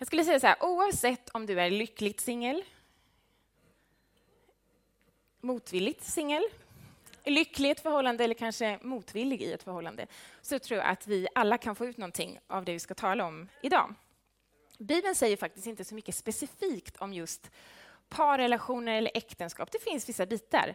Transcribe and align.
Jag 0.00 0.06
skulle 0.06 0.24
säga 0.24 0.40
så 0.40 0.46
här, 0.46 0.56
oavsett 0.60 1.30
om 1.30 1.46
du 1.46 1.60
är 1.60 1.70
lyckligt 1.70 2.20
singel, 2.20 2.64
motvilligt 5.40 6.04
singel, 6.04 6.42
lycklig 7.24 7.68
i 7.68 7.72
ett 7.72 7.80
förhållande 7.80 8.24
eller 8.24 8.34
kanske 8.34 8.78
motvillig 8.82 9.42
i 9.42 9.52
ett 9.52 9.62
förhållande, 9.62 10.06
så 10.42 10.58
tror 10.58 10.78
jag 10.78 10.88
att 10.88 11.06
vi 11.06 11.28
alla 11.34 11.58
kan 11.58 11.76
få 11.76 11.86
ut 11.86 11.96
någonting 11.96 12.38
av 12.46 12.64
det 12.64 12.72
vi 12.72 12.78
ska 12.78 12.94
tala 12.94 13.26
om 13.26 13.48
idag. 13.62 13.94
Bibeln 14.78 15.14
säger 15.14 15.36
faktiskt 15.36 15.66
inte 15.66 15.84
så 15.84 15.94
mycket 15.94 16.14
specifikt 16.14 16.96
om 16.96 17.12
just 17.12 17.50
parrelationer 18.08 18.92
eller 18.92 19.10
äktenskap. 19.14 19.72
Det 19.72 19.82
finns 19.82 20.08
vissa 20.08 20.26
bitar. 20.26 20.74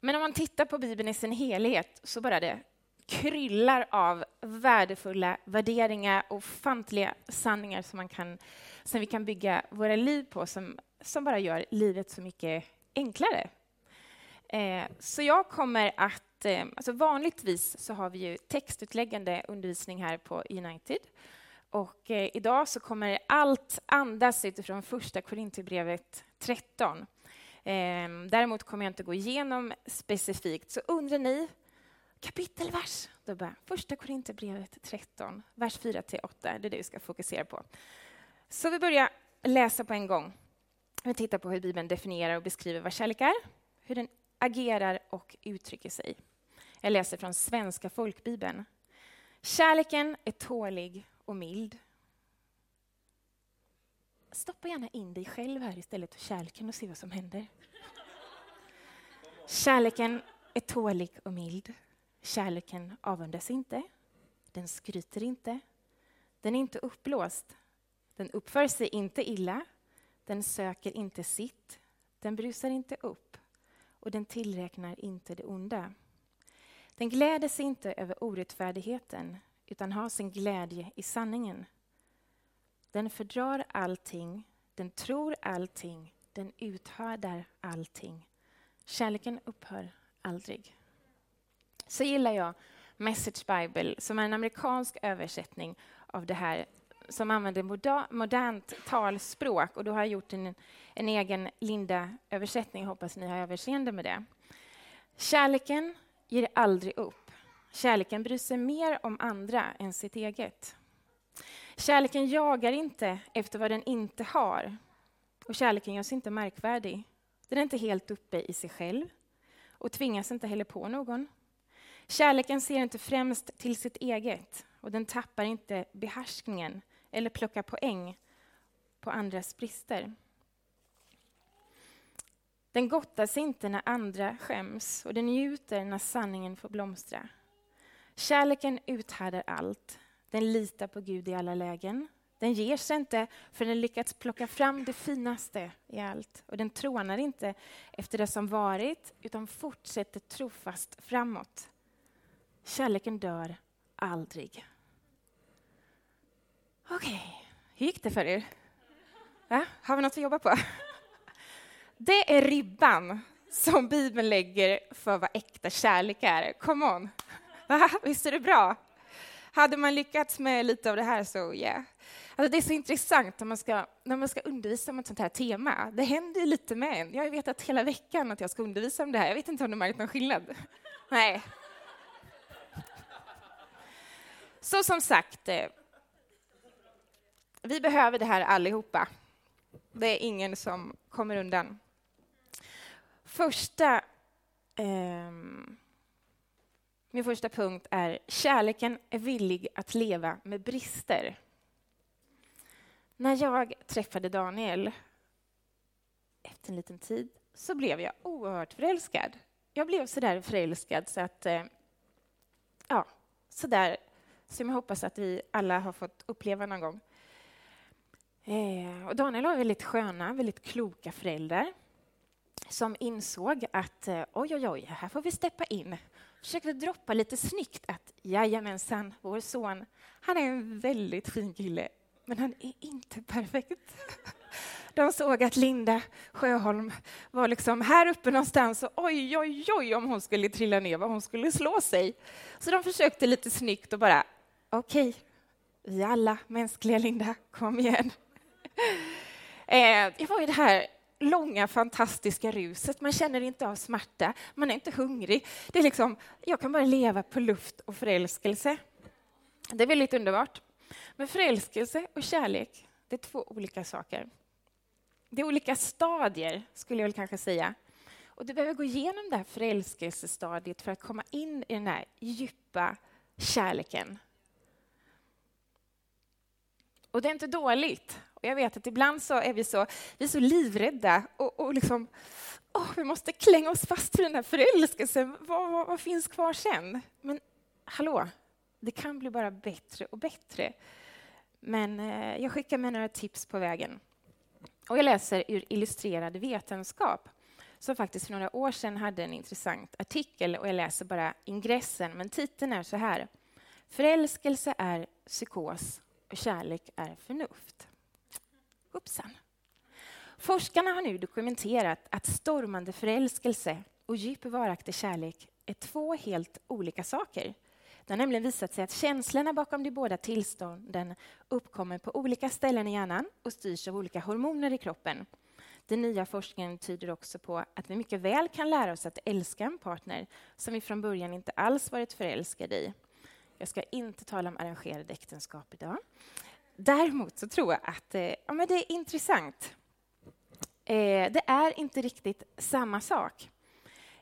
Men 0.00 0.14
om 0.14 0.20
man 0.20 0.32
tittar 0.32 0.64
på 0.64 0.78
Bibeln 0.78 1.08
i 1.08 1.14
sin 1.14 1.32
helhet 1.32 2.00
så 2.02 2.20
bara 2.20 2.40
det 2.40 2.60
kryllar 3.06 3.86
av 3.90 4.24
värdefulla 4.40 5.36
värderingar 5.44 6.22
och 6.28 6.36
ofantliga 6.36 7.14
sanningar 7.28 7.82
som, 7.82 7.96
man 7.96 8.08
kan, 8.08 8.38
som 8.84 9.00
vi 9.00 9.06
kan 9.06 9.24
bygga 9.24 9.62
våra 9.70 9.96
liv 9.96 10.22
på, 10.22 10.46
som, 10.46 10.78
som 11.00 11.24
bara 11.24 11.38
gör 11.38 11.64
livet 11.70 12.10
så 12.10 12.22
mycket 12.22 12.64
enklare. 12.94 13.48
Eh, 14.48 14.84
så 14.98 15.22
jag 15.22 15.48
kommer 15.48 15.92
att... 15.96 16.44
Eh, 16.44 16.64
alltså 16.76 16.92
vanligtvis 16.92 17.78
så 17.78 17.94
har 17.94 18.10
vi 18.10 18.18
ju 18.18 18.36
textutläggande 18.36 19.44
undervisning 19.48 20.04
här 20.04 20.18
på 20.18 20.42
United. 20.50 20.98
Och 21.70 22.10
eh, 22.10 22.30
idag 22.34 22.68
så 22.68 22.80
kommer 22.80 23.18
allt 23.28 23.78
andas 23.86 24.44
utifrån 24.44 24.82
första 24.82 25.20
Korinthierbrevet 25.20 26.24
13. 26.38 27.06
Ehm, 27.64 28.28
däremot 28.28 28.62
kommer 28.62 28.84
jag 28.84 28.90
inte 28.90 29.02
gå 29.02 29.14
igenom 29.14 29.72
specifikt. 29.86 30.70
Så 30.70 30.80
undrar 30.88 31.18
ni 31.18 31.48
kapitelvers. 32.24 33.08
Då 33.24 33.34
bara, 33.34 33.54
första 33.64 33.96
Korinthierbrevet 33.96 34.82
13, 34.82 35.42
vers 35.54 35.78
4-8. 35.78 36.28
Det 36.40 36.48
är 36.48 36.58
det 36.58 36.76
vi 36.76 36.82
ska 36.82 37.00
fokusera 37.00 37.44
på. 37.44 37.62
Så 38.48 38.70
vi 38.70 38.78
börjar 38.78 39.10
läsa 39.42 39.84
på 39.84 39.92
en 39.92 40.06
gång. 40.06 40.38
Vi 41.04 41.14
tittar 41.14 41.38
på 41.38 41.50
hur 41.50 41.60
Bibeln 41.60 41.88
definierar 41.88 42.36
och 42.36 42.42
beskriver 42.42 42.80
vad 42.80 42.92
kärlek 42.92 43.20
är, 43.20 43.34
hur 43.80 43.94
den 43.94 44.08
agerar 44.38 44.98
och 45.10 45.36
uttrycker 45.42 45.90
sig. 45.90 46.16
Jag 46.80 46.92
läser 46.92 47.16
från 47.16 47.34
Svenska 47.34 47.90
folkbibeln. 47.90 48.64
Kärleken 49.42 50.16
är 50.24 50.32
tålig 50.32 51.06
och 51.24 51.36
mild. 51.36 51.78
Stoppa 54.32 54.68
gärna 54.68 54.88
in 54.88 55.14
dig 55.14 55.24
själv 55.24 55.62
här 55.62 55.78
istället 55.78 56.14
för 56.14 56.20
kärleken 56.20 56.68
och 56.68 56.74
se 56.74 56.86
vad 56.86 56.96
som 56.96 57.10
händer. 57.10 57.46
Kärleken 59.46 60.22
är 60.54 60.60
tålig 60.60 61.18
och 61.22 61.32
mild. 61.32 61.74
Kärleken 62.24 62.96
avundas 63.00 63.50
inte, 63.50 63.82
den 64.52 64.68
skryter 64.68 65.22
inte, 65.22 65.60
den 66.40 66.54
är 66.54 66.60
inte 66.60 66.78
uppblåst, 66.78 67.56
den 68.16 68.30
uppför 68.30 68.68
sig 68.68 68.88
inte 68.88 69.30
illa, 69.30 69.64
den 70.24 70.42
söker 70.42 70.96
inte 70.96 71.24
sitt, 71.24 71.80
den 72.20 72.36
brusar 72.36 72.70
inte 72.70 72.96
upp. 73.00 73.36
Och 74.00 74.10
den 74.10 74.24
tillräknar 74.24 75.04
inte 75.04 75.34
det 75.34 75.44
onda. 75.44 75.92
Den 76.94 77.08
gläder 77.08 77.48
sig 77.48 77.64
inte 77.64 77.92
över 77.92 78.24
orättfärdigheten 78.24 79.36
utan 79.66 79.92
har 79.92 80.08
sin 80.08 80.30
glädje 80.30 80.90
i 80.94 81.02
sanningen. 81.02 81.64
Den 82.90 83.10
fördrar 83.10 83.64
allting, 83.68 84.44
den 84.74 84.90
tror 84.90 85.36
allting, 85.42 86.14
den 86.32 86.52
uthärdar 86.58 87.44
allting. 87.60 88.26
Kärleken 88.84 89.40
upphör 89.44 89.90
aldrig 90.22 90.76
så 91.86 92.04
gillar 92.04 92.32
jag 92.32 92.54
Message 92.96 93.46
Bible, 93.46 93.94
som 93.98 94.18
är 94.18 94.24
en 94.24 94.32
amerikansk 94.32 94.96
översättning 95.02 95.76
av 96.06 96.26
det 96.26 96.34
här 96.34 96.66
som 97.08 97.30
använder 97.30 97.62
modernt 98.12 98.74
talspråk. 98.86 99.76
Och 99.76 99.84
då 99.84 99.92
har 99.92 99.98
jag 99.98 100.08
gjort 100.08 100.32
en, 100.32 100.54
en 100.94 101.08
egen 101.08 101.50
Linda-översättning. 101.60 102.86
Hoppas 102.86 103.16
ni 103.16 103.26
har 103.26 103.36
överseende 103.36 103.92
med 103.92 104.04
det. 104.04 104.24
Kärleken 105.16 105.94
ger 106.28 106.48
aldrig 106.54 106.98
upp. 106.98 107.30
Kärleken 107.72 108.22
bryr 108.22 108.38
sig 108.38 108.56
mer 108.56 108.98
om 109.02 109.16
andra 109.20 109.64
än 109.78 109.92
sitt 109.92 110.16
eget. 110.16 110.76
Kärleken 111.76 112.28
jagar 112.28 112.72
inte 112.72 113.18
efter 113.34 113.58
vad 113.58 113.70
den 113.70 113.82
inte 113.82 114.24
har. 114.24 114.76
Och 115.46 115.54
kärleken 115.54 115.94
görs 115.94 116.12
inte 116.12 116.30
märkvärdig. 116.30 117.04
Den 117.48 117.58
är 117.58 117.62
inte 117.62 117.76
helt 117.76 118.10
uppe 118.10 118.40
i 118.40 118.52
sig 118.52 118.70
själv 118.70 119.06
och 119.70 119.92
tvingas 119.92 120.32
inte 120.32 120.46
heller 120.46 120.64
på 120.64 120.88
någon. 120.88 121.26
Kärleken 122.08 122.60
ser 122.60 122.74
inte 122.74 122.98
främst 122.98 123.58
till 123.58 123.76
sitt 123.76 123.96
eget 123.96 124.66
och 124.80 124.90
den 124.90 125.06
tappar 125.06 125.44
inte 125.44 125.84
behärskningen 125.92 126.82
eller 127.10 127.30
plockar 127.30 127.62
poäng 127.62 128.16
på 129.00 129.10
andras 129.10 129.56
brister. 129.56 130.14
Den 132.72 132.88
gottar 132.88 133.26
sig 133.26 133.42
inte 133.42 133.68
när 133.68 133.82
andra 133.84 134.36
skäms 134.36 135.06
och 135.06 135.14
den 135.14 135.26
njuter 135.26 135.84
när 135.84 135.98
sanningen 135.98 136.56
får 136.56 136.68
blomstra. 136.68 137.28
Kärleken 138.16 138.78
uthärdar 138.86 139.42
allt. 139.46 139.98
Den 140.30 140.52
litar 140.52 140.86
på 140.86 141.00
Gud 141.00 141.28
i 141.28 141.34
alla 141.34 141.54
lägen. 141.54 142.08
Den 142.38 142.52
ger 142.52 142.76
sig 142.76 142.96
inte 142.96 143.26
för 143.52 143.64
den 143.64 143.80
lyckats 143.80 144.14
plocka 144.14 144.46
fram 144.46 144.84
det 144.84 144.92
finaste 144.92 145.70
i 145.86 146.00
allt. 146.00 146.42
Och 146.46 146.56
den 146.56 146.70
trånar 146.70 147.18
inte 147.18 147.54
efter 147.92 148.18
det 148.18 148.26
som 148.26 148.46
varit 148.46 149.14
utan 149.22 149.46
fortsätter 149.46 150.20
trofast 150.20 151.04
framåt. 151.04 151.70
Kärleken 152.64 153.18
dör 153.18 153.56
aldrig. 153.96 154.66
Okej, 156.90 156.96
okay. 156.96 157.18
hur 157.74 157.86
gick 157.86 158.02
det 158.02 158.10
för 158.10 158.24
er? 158.24 158.44
Ja, 159.48 159.64
har 159.82 159.96
vi 159.96 160.02
något 160.02 160.12
att 160.12 160.22
jobba 160.22 160.38
på? 160.38 160.54
Det 161.96 162.36
är 162.36 162.42
ribban 162.42 163.20
som 163.50 163.88
Bibeln 163.88 164.28
lägger 164.28 164.80
för 164.90 165.18
vad 165.18 165.30
äkta 165.34 165.70
kärlek 165.70 166.18
är. 166.20 166.52
Come 166.52 166.86
on! 166.86 167.08
Va? 167.68 167.88
Visst 168.02 168.26
är 168.26 168.32
det 168.32 168.40
bra? 168.40 168.76
Hade 169.52 169.76
man 169.76 169.94
lyckats 169.94 170.38
med 170.38 170.66
lite 170.66 170.90
av 170.90 170.96
det 170.96 171.02
här 171.02 171.24
så. 171.24 171.54
Yeah. 171.54 171.82
Alltså 172.36 172.50
det 172.50 172.56
är 172.56 172.62
så 172.62 172.72
intressant 172.72 173.38
när 173.38 173.46
man, 173.46 173.56
ska, 173.56 173.86
när 174.04 174.16
man 174.16 174.28
ska 174.28 174.40
undervisa 174.40 174.92
om 174.92 174.98
ett 174.98 175.06
sånt 175.06 175.18
här 175.18 175.28
tema. 175.28 175.90
Det 175.92 176.02
händer 176.02 176.40
ju 176.40 176.46
lite 176.46 176.74
med 176.74 177.00
en. 177.00 177.14
Jag 177.14 177.22
har 177.22 177.30
vetat 177.30 177.62
hela 177.62 177.82
veckan 177.82 178.32
att 178.32 178.40
jag 178.40 178.50
ska 178.50 178.62
undervisa 178.62 179.02
om 179.02 179.12
det 179.12 179.18
här. 179.18 179.28
Jag 179.28 179.34
vet 179.34 179.48
inte 179.48 179.64
om 179.64 179.70
du 179.70 179.76
märkt 179.76 179.98
någon 179.98 180.08
skillnad? 180.08 180.42
Nej, 181.08 181.42
så 184.64 184.84
som 184.84 185.00
sagt, 185.00 185.48
eh, 185.48 185.66
vi 187.62 187.80
behöver 187.80 188.18
det 188.18 188.24
här 188.24 188.40
allihopa. 188.40 189.08
Det 189.92 190.06
är 190.06 190.26
ingen 190.26 190.56
som 190.56 190.96
kommer 191.08 191.36
undan. 191.36 191.78
Första, 193.24 193.96
eh, 194.76 195.30
min 197.10 197.24
första 197.24 197.48
punkt 197.48 197.86
är 197.90 198.18
kärleken 198.28 198.98
är 199.10 199.18
villig 199.18 199.68
att 199.74 199.94
leva 199.94 200.36
med 200.42 200.60
brister. 200.60 201.38
När 203.16 203.42
jag 203.42 203.72
träffade 203.86 204.28
Daniel 204.28 204.90
efter 206.42 206.70
en 206.70 206.76
liten 206.76 206.98
tid 206.98 207.28
så 207.54 207.74
blev 207.74 208.00
jag 208.00 208.12
oerhört 208.22 208.72
förälskad. 208.72 209.38
Jag 209.72 209.86
blev 209.86 210.06
så 210.06 210.20
där 210.20 210.40
förälskad 210.40 211.08
så 211.08 211.20
att, 211.20 211.46
eh, 211.46 211.62
ja, 212.88 213.06
så 213.48 213.66
där 213.66 213.96
som 214.54 214.68
jag 214.68 214.74
hoppas 214.74 215.04
att 215.04 215.18
vi 215.18 215.42
alla 215.50 215.78
har 215.78 215.92
fått 215.92 216.24
uppleva 216.26 216.66
någon 216.66 216.80
gång. 216.80 217.00
Eh, 218.44 219.08
och 219.08 219.16
Daniel 219.16 219.44
har 219.44 219.56
väldigt 219.56 219.82
sköna, 219.82 220.32
väldigt 220.32 220.62
kloka 220.62 221.12
föräldrar 221.12 221.72
som 222.68 222.96
insåg 223.00 223.64
att 223.72 224.08
eh, 224.08 224.22
oj, 224.32 224.54
oj, 224.54 224.68
oj, 224.68 224.84
här 224.88 225.08
får 225.08 225.22
vi 225.22 225.30
steppa 225.30 225.64
in. 225.64 225.96
Försökte 226.40 226.72
droppa 226.72 227.14
lite 227.14 227.36
snyggt 227.36 227.84
att 227.86 228.12
jajamensan, 228.22 229.14
vår 229.20 229.40
son, 229.40 229.84
han 230.20 230.36
är 230.36 230.42
en 230.42 230.80
väldigt 230.80 231.28
fin 231.28 231.54
kille, 231.54 231.88
men 232.24 232.38
han 232.38 232.54
är 232.60 232.72
inte 232.80 233.22
perfekt. 233.22 233.96
De 234.94 235.12
såg 235.12 235.42
att 235.42 235.56
Linda 235.56 236.02
Sjöholm 236.32 236.92
var 237.30 237.48
liksom 237.48 237.80
här 237.80 238.06
uppe 238.06 238.30
någonstans 238.30 238.82
och 238.82 238.90
oj, 238.96 239.38
oj, 239.38 239.64
oj 239.78 239.94
om 239.94 240.04
hon 240.04 240.20
skulle 240.20 240.48
trilla 240.48 240.80
ner, 240.80 240.98
vad 240.98 241.10
hon 241.10 241.22
skulle 241.22 241.52
slå 241.52 241.80
sig. 241.80 242.16
Så 242.58 242.70
de 242.70 242.82
försökte 242.82 243.26
lite 243.26 243.50
snyggt 243.50 243.92
och 243.92 243.98
bara 243.98 244.24
okej, 244.78 245.08
okay, 245.08 245.20
vi 245.82 246.02
är 246.02 246.06
alla 246.06 246.38
mänskliga, 246.46 246.98
Linda, 246.98 247.34
kom 247.50 247.80
igen. 247.80 248.10
Eh, 249.66 250.12
jag 250.18 250.26
var 250.28 250.42
i 250.42 250.46
det 250.46 250.52
här 250.52 250.86
långa, 251.18 251.68
fantastiska 251.68 252.50
ruset. 252.50 253.00
Man 253.00 253.12
känner 253.12 253.40
inte 253.40 253.68
av 253.68 253.74
smärta, 253.74 254.32
man 254.54 254.70
är 254.70 254.74
inte 254.74 254.90
hungrig. 254.90 255.46
Det 255.72 255.78
är 255.78 255.82
liksom, 255.82 256.16
jag 256.40 256.60
kan 256.60 256.72
bara 256.72 256.84
leva 256.84 257.22
på 257.22 257.40
luft 257.40 257.80
och 257.84 257.96
förälskelse. 257.96 258.76
Det 259.72 259.84
är 259.84 259.88
väldigt 259.88 260.14
underbart. 260.14 260.62
Men 261.16 261.28
förälskelse 261.28 262.06
och 262.14 262.22
kärlek, 262.22 262.88
det 263.08 263.16
är 263.16 263.18
två 263.18 263.44
olika 263.46 263.84
saker. 263.84 264.26
Det 265.30 265.42
är 265.42 265.46
olika 265.46 265.76
stadier, 265.76 266.62
skulle 266.74 267.00
jag 267.00 267.08
väl 267.08 267.12
kanske 267.12 267.38
säga. 267.38 267.74
Och 268.26 268.46
du 268.46 268.54
behöver 268.54 268.74
gå 268.74 268.84
igenom 268.84 269.30
det 269.30 269.36
här 269.36 269.44
förälskelsestadiet 269.44 270.82
för 270.82 270.92
att 270.92 271.00
komma 271.00 271.22
in 271.30 271.64
i 271.68 271.74
den 271.74 271.86
här 271.86 272.04
djupa 272.18 272.96
kärleken 273.36 274.18
och 277.14 277.22
det 277.22 277.28
är 277.28 277.32
inte 277.32 277.46
dåligt 277.46 278.20
Jag 278.40 278.54
vet 278.54 278.76
att 278.76 278.86
ibland 278.86 279.22
så 279.22 279.34
är 279.34 279.52
vi 279.52 279.64
så, 279.64 279.86
vi 280.18 280.24
är 280.24 280.28
så 280.28 280.40
livrädda 280.40 281.22
och, 281.36 281.60
och 281.60 281.74
liksom, 281.74 282.06
oh, 282.72 282.90
vi 282.96 283.04
måste 283.04 283.32
klänga 283.32 283.70
oss 283.70 283.86
fast 283.86 284.18
vid 284.18 284.26
den 284.26 284.34
här 284.34 284.42
förälskelsen. 284.42 285.36
Vad, 285.40 285.72
vad, 285.72 285.86
vad 285.86 286.00
finns 286.00 286.28
kvar 286.28 286.52
sen? 286.52 287.00
Men 287.20 287.40
hallå, 287.84 288.28
det 288.80 288.90
kan 288.90 289.18
bli 289.18 289.30
bara 289.30 289.50
bättre 289.50 290.06
och 290.06 290.18
bättre. 290.18 290.72
Men 291.60 292.00
eh, 292.00 292.36
jag 292.36 292.52
skickar 292.52 292.78
med 292.78 292.92
några 292.92 293.08
tips 293.08 293.46
på 293.46 293.58
vägen. 293.58 294.00
Och 294.88 294.98
jag 294.98 295.04
läser 295.04 295.44
ur 295.48 295.64
Illustrerad 295.68 296.36
vetenskap 296.36 297.28
som 297.78 297.96
faktiskt 297.96 298.26
för 298.26 298.32
några 298.32 298.56
år 298.56 298.70
sedan 298.70 298.96
hade 298.96 299.24
en 299.24 299.32
intressant 299.32 299.94
artikel 299.98 300.56
och 300.56 300.68
jag 300.68 300.74
läser 300.74 301.04
bara 301.04 301.34
ingressen, 301.44 302.12
men 302.16 302.28
titeln 302.28 302.72
är 302.72 302.82
så 302.82 302.96
här. 302.96 303.28
Förälskelse 303.88 304.74
är 304.78 305.06
psykos 305.26 306.00
kärlek 306.32 306.90
är 306.96 307.14
förnuft. 307.14 307.88
Hoppsan. 308.92 309.30
Forskarna 310.38 310.90
har 310.90 311.02
nu 311.02 311.18
dokumenterat 311.18 311.98
att 312.10 312.26
stormande 312.26 312.92
förälskelse 312.92 313.82
och 314.06 314.16
djup 314.16 314.44
varaktig 314.44 314.94
kärlek 314.94 315.48
är 315.66 315.74
två 315.74 316.14
helt 316.14 316.58
olika 316.66 317.04
saker. 317.04 317.54
Det 318.06 318.12
har 318.12 318.18
nämligen 318.18 318.42
visat 318.42 318.72
sig 318.72 318.84
att 318.84 318.92
känslorna 318.92 319.52
bakom 319.52 319.82
de 319.82 319.90
båda 319.90 320.16
tillstånden 320.16 321.14
uppkommer 321.48 321.98
på 321.98 322.16
olika 322.16 322.48
ställen 322.48 322.88
i 322.88 322.92
hjärnan 322.92 323.26
och 323.42 323.52
styrs 323.52 323.88
av 323.88 323.96
olika 323.96 324.20
hormoner 324.20 324.72
i 324.72 324.78
kroppen. 324.78 325.26
Den 325.86 326.02
nya 326.02 326.26
forskningen 326.26 326.78
tyder 326.78 327.10
också 327.10 327.38
på 327.38 327.58
att 327.58 327.90
vi 327.90 327.96
mycket 327.96 328.20
väl 328.20 328.48
kan 328.48 328.70
lära 328.70 328.92
oss 328.92 329.06
att 329.06 329.18
älska 329.24 329.64
en 329.64 329.78
partner 329.78 330.26
som 330.56 330.74
vi 330.74 330.80
från 330.80 331.00
början 331.00 331.32
inte 331.32 331.52
alls 331.52 331.92
varit 331.92 332.12
förälskade 332.12 332.76
i. 332.76 332.92
Jag 333.58 333.68
ska 333.68 333.82
inte 333.82 334.24
tala 334.24 334.48
om 334.48 334.56
arrangerade 334.56 335.12
äktenskap 335.12 335.74
idag. 335.74 335.98
Däremot 336.76 337.38
så 337.38 337.48
tror 337.48 337.72
jag 337.72 337.80
att 337.84 338.14
eh, 338.14 338.34
ja, 338.46 338.52
men 338.52 338.68
det 338.68 338.74
är 338.74 338.92
intressant. 338.92 339.76
Eh, 340.84 341.32
det 341.32 341.42
är 341.46 341.78
inte 341.78 342.02
riktigt 342.02 342.42
samma 342.58 343.00
sak. 343.00 343.50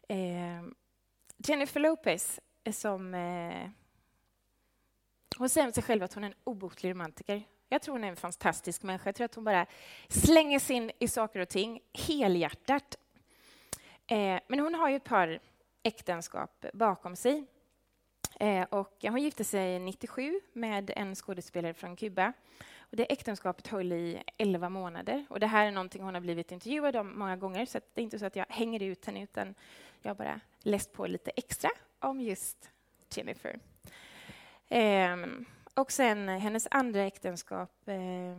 Eh, 0.08 0.62
Jennifer 1.36 1.80
Lopez, 1.80 2.40
som... 2.72 3.14
Eh, 3.14 3.70
hon 5.38 5.48
säger 5.48 5.66
om 5.66 5.72
sig 5.72 5.82
själv 5.82 6.02
att 6.02 6.14
hon 6.14 6.24
är 6.24 6.28
en 6.28 6.34
obotlig 6.44 6.90
romantiker. 6.90 7.42
Jag 7.68 7.82
tror 7.82 7.94
hon 7.94 8.04
är 8.04 8.08
en 8.08 8.16
fantastisk 8.16 8.82
människa. 8.82 9.08
Jag 9.08 9.14
tror 9.14 9.24
att 9.24 9.34
hon 9.34 9.44
bara 9.44 9.66
slänger 10.08 10.58
sig 10.58 10.76
in 10.76 10.90
i 10.98 11.08
saker 11.08 11.40
och 11.40 11.48
ting 11.48 11.80
helhjärtat. 11.92 12.96
Eh, 14.06 14.40
men 14.48 14.58
hon 14.60 14.74
har 14.74 14.88
ju 14.88 14.96
ett 14.96 15.04
par 15.04 15.40
äktenskap 15.82 16.66
bakom 16.72 17.16
sig. 17.16 17.46
Eh, 18.42 18.66
och 18.70 18.96
hon 19.02 19.22
gifte 19.22 19.44
sig 19.44 19.78
97 19.78 20.40
med 20.52 20.90
en 20.96 21.14
skådespelare 21.14 21.74
från 21.74 21.96
Kuba. 21.96 22.32
Och 22.78 22.96
det 22.96 23.12
äktenskapet 23.12 23.66
höll 23.66 23.92
i 23.92 24.22
11 24.38 24.68
månader. 24.68 25.26
Och 25.30 25.40
det 25.40 25.46
här 25.46 25.66
är 25.66 25.70
någonting 25.70 26.02
hon 26.02 26.14
har 26.14 26.20
blivit 26.20 26.52
intervjuad 26.52 26.96
om 26.96 27.18
många 27.18 27.36
gånger, 27.36 27.66
så 27.66 27.80
det 27.94 28.00
är 28.00 28.02
inte 28.02 28.18
så 28.18 28.26
att 28.26 28.36
jag 28.36 28.46
hänger 28.48 28.82
ut 28.82 29.06
henne, 29.06 29.22
utan 29.22 29.54
jag 30.00 30.10
har 30.10 30.14
bara 30.14 30.40
läst 30.62 30.92
på 30.92 31.06
lite 31.06 31.30
extra 31.30 31.70
om 31.98 32.20
just 32.20 32.70
Jennifer. 33.14 33.58
Eh, 34.68 35.16
och 35.74 35.92
sen 35.92 36.28
hennes 36.28 36.68
andra 36.70 37.02
äktenskap 37.02 37.88
eh, 37.88 38.36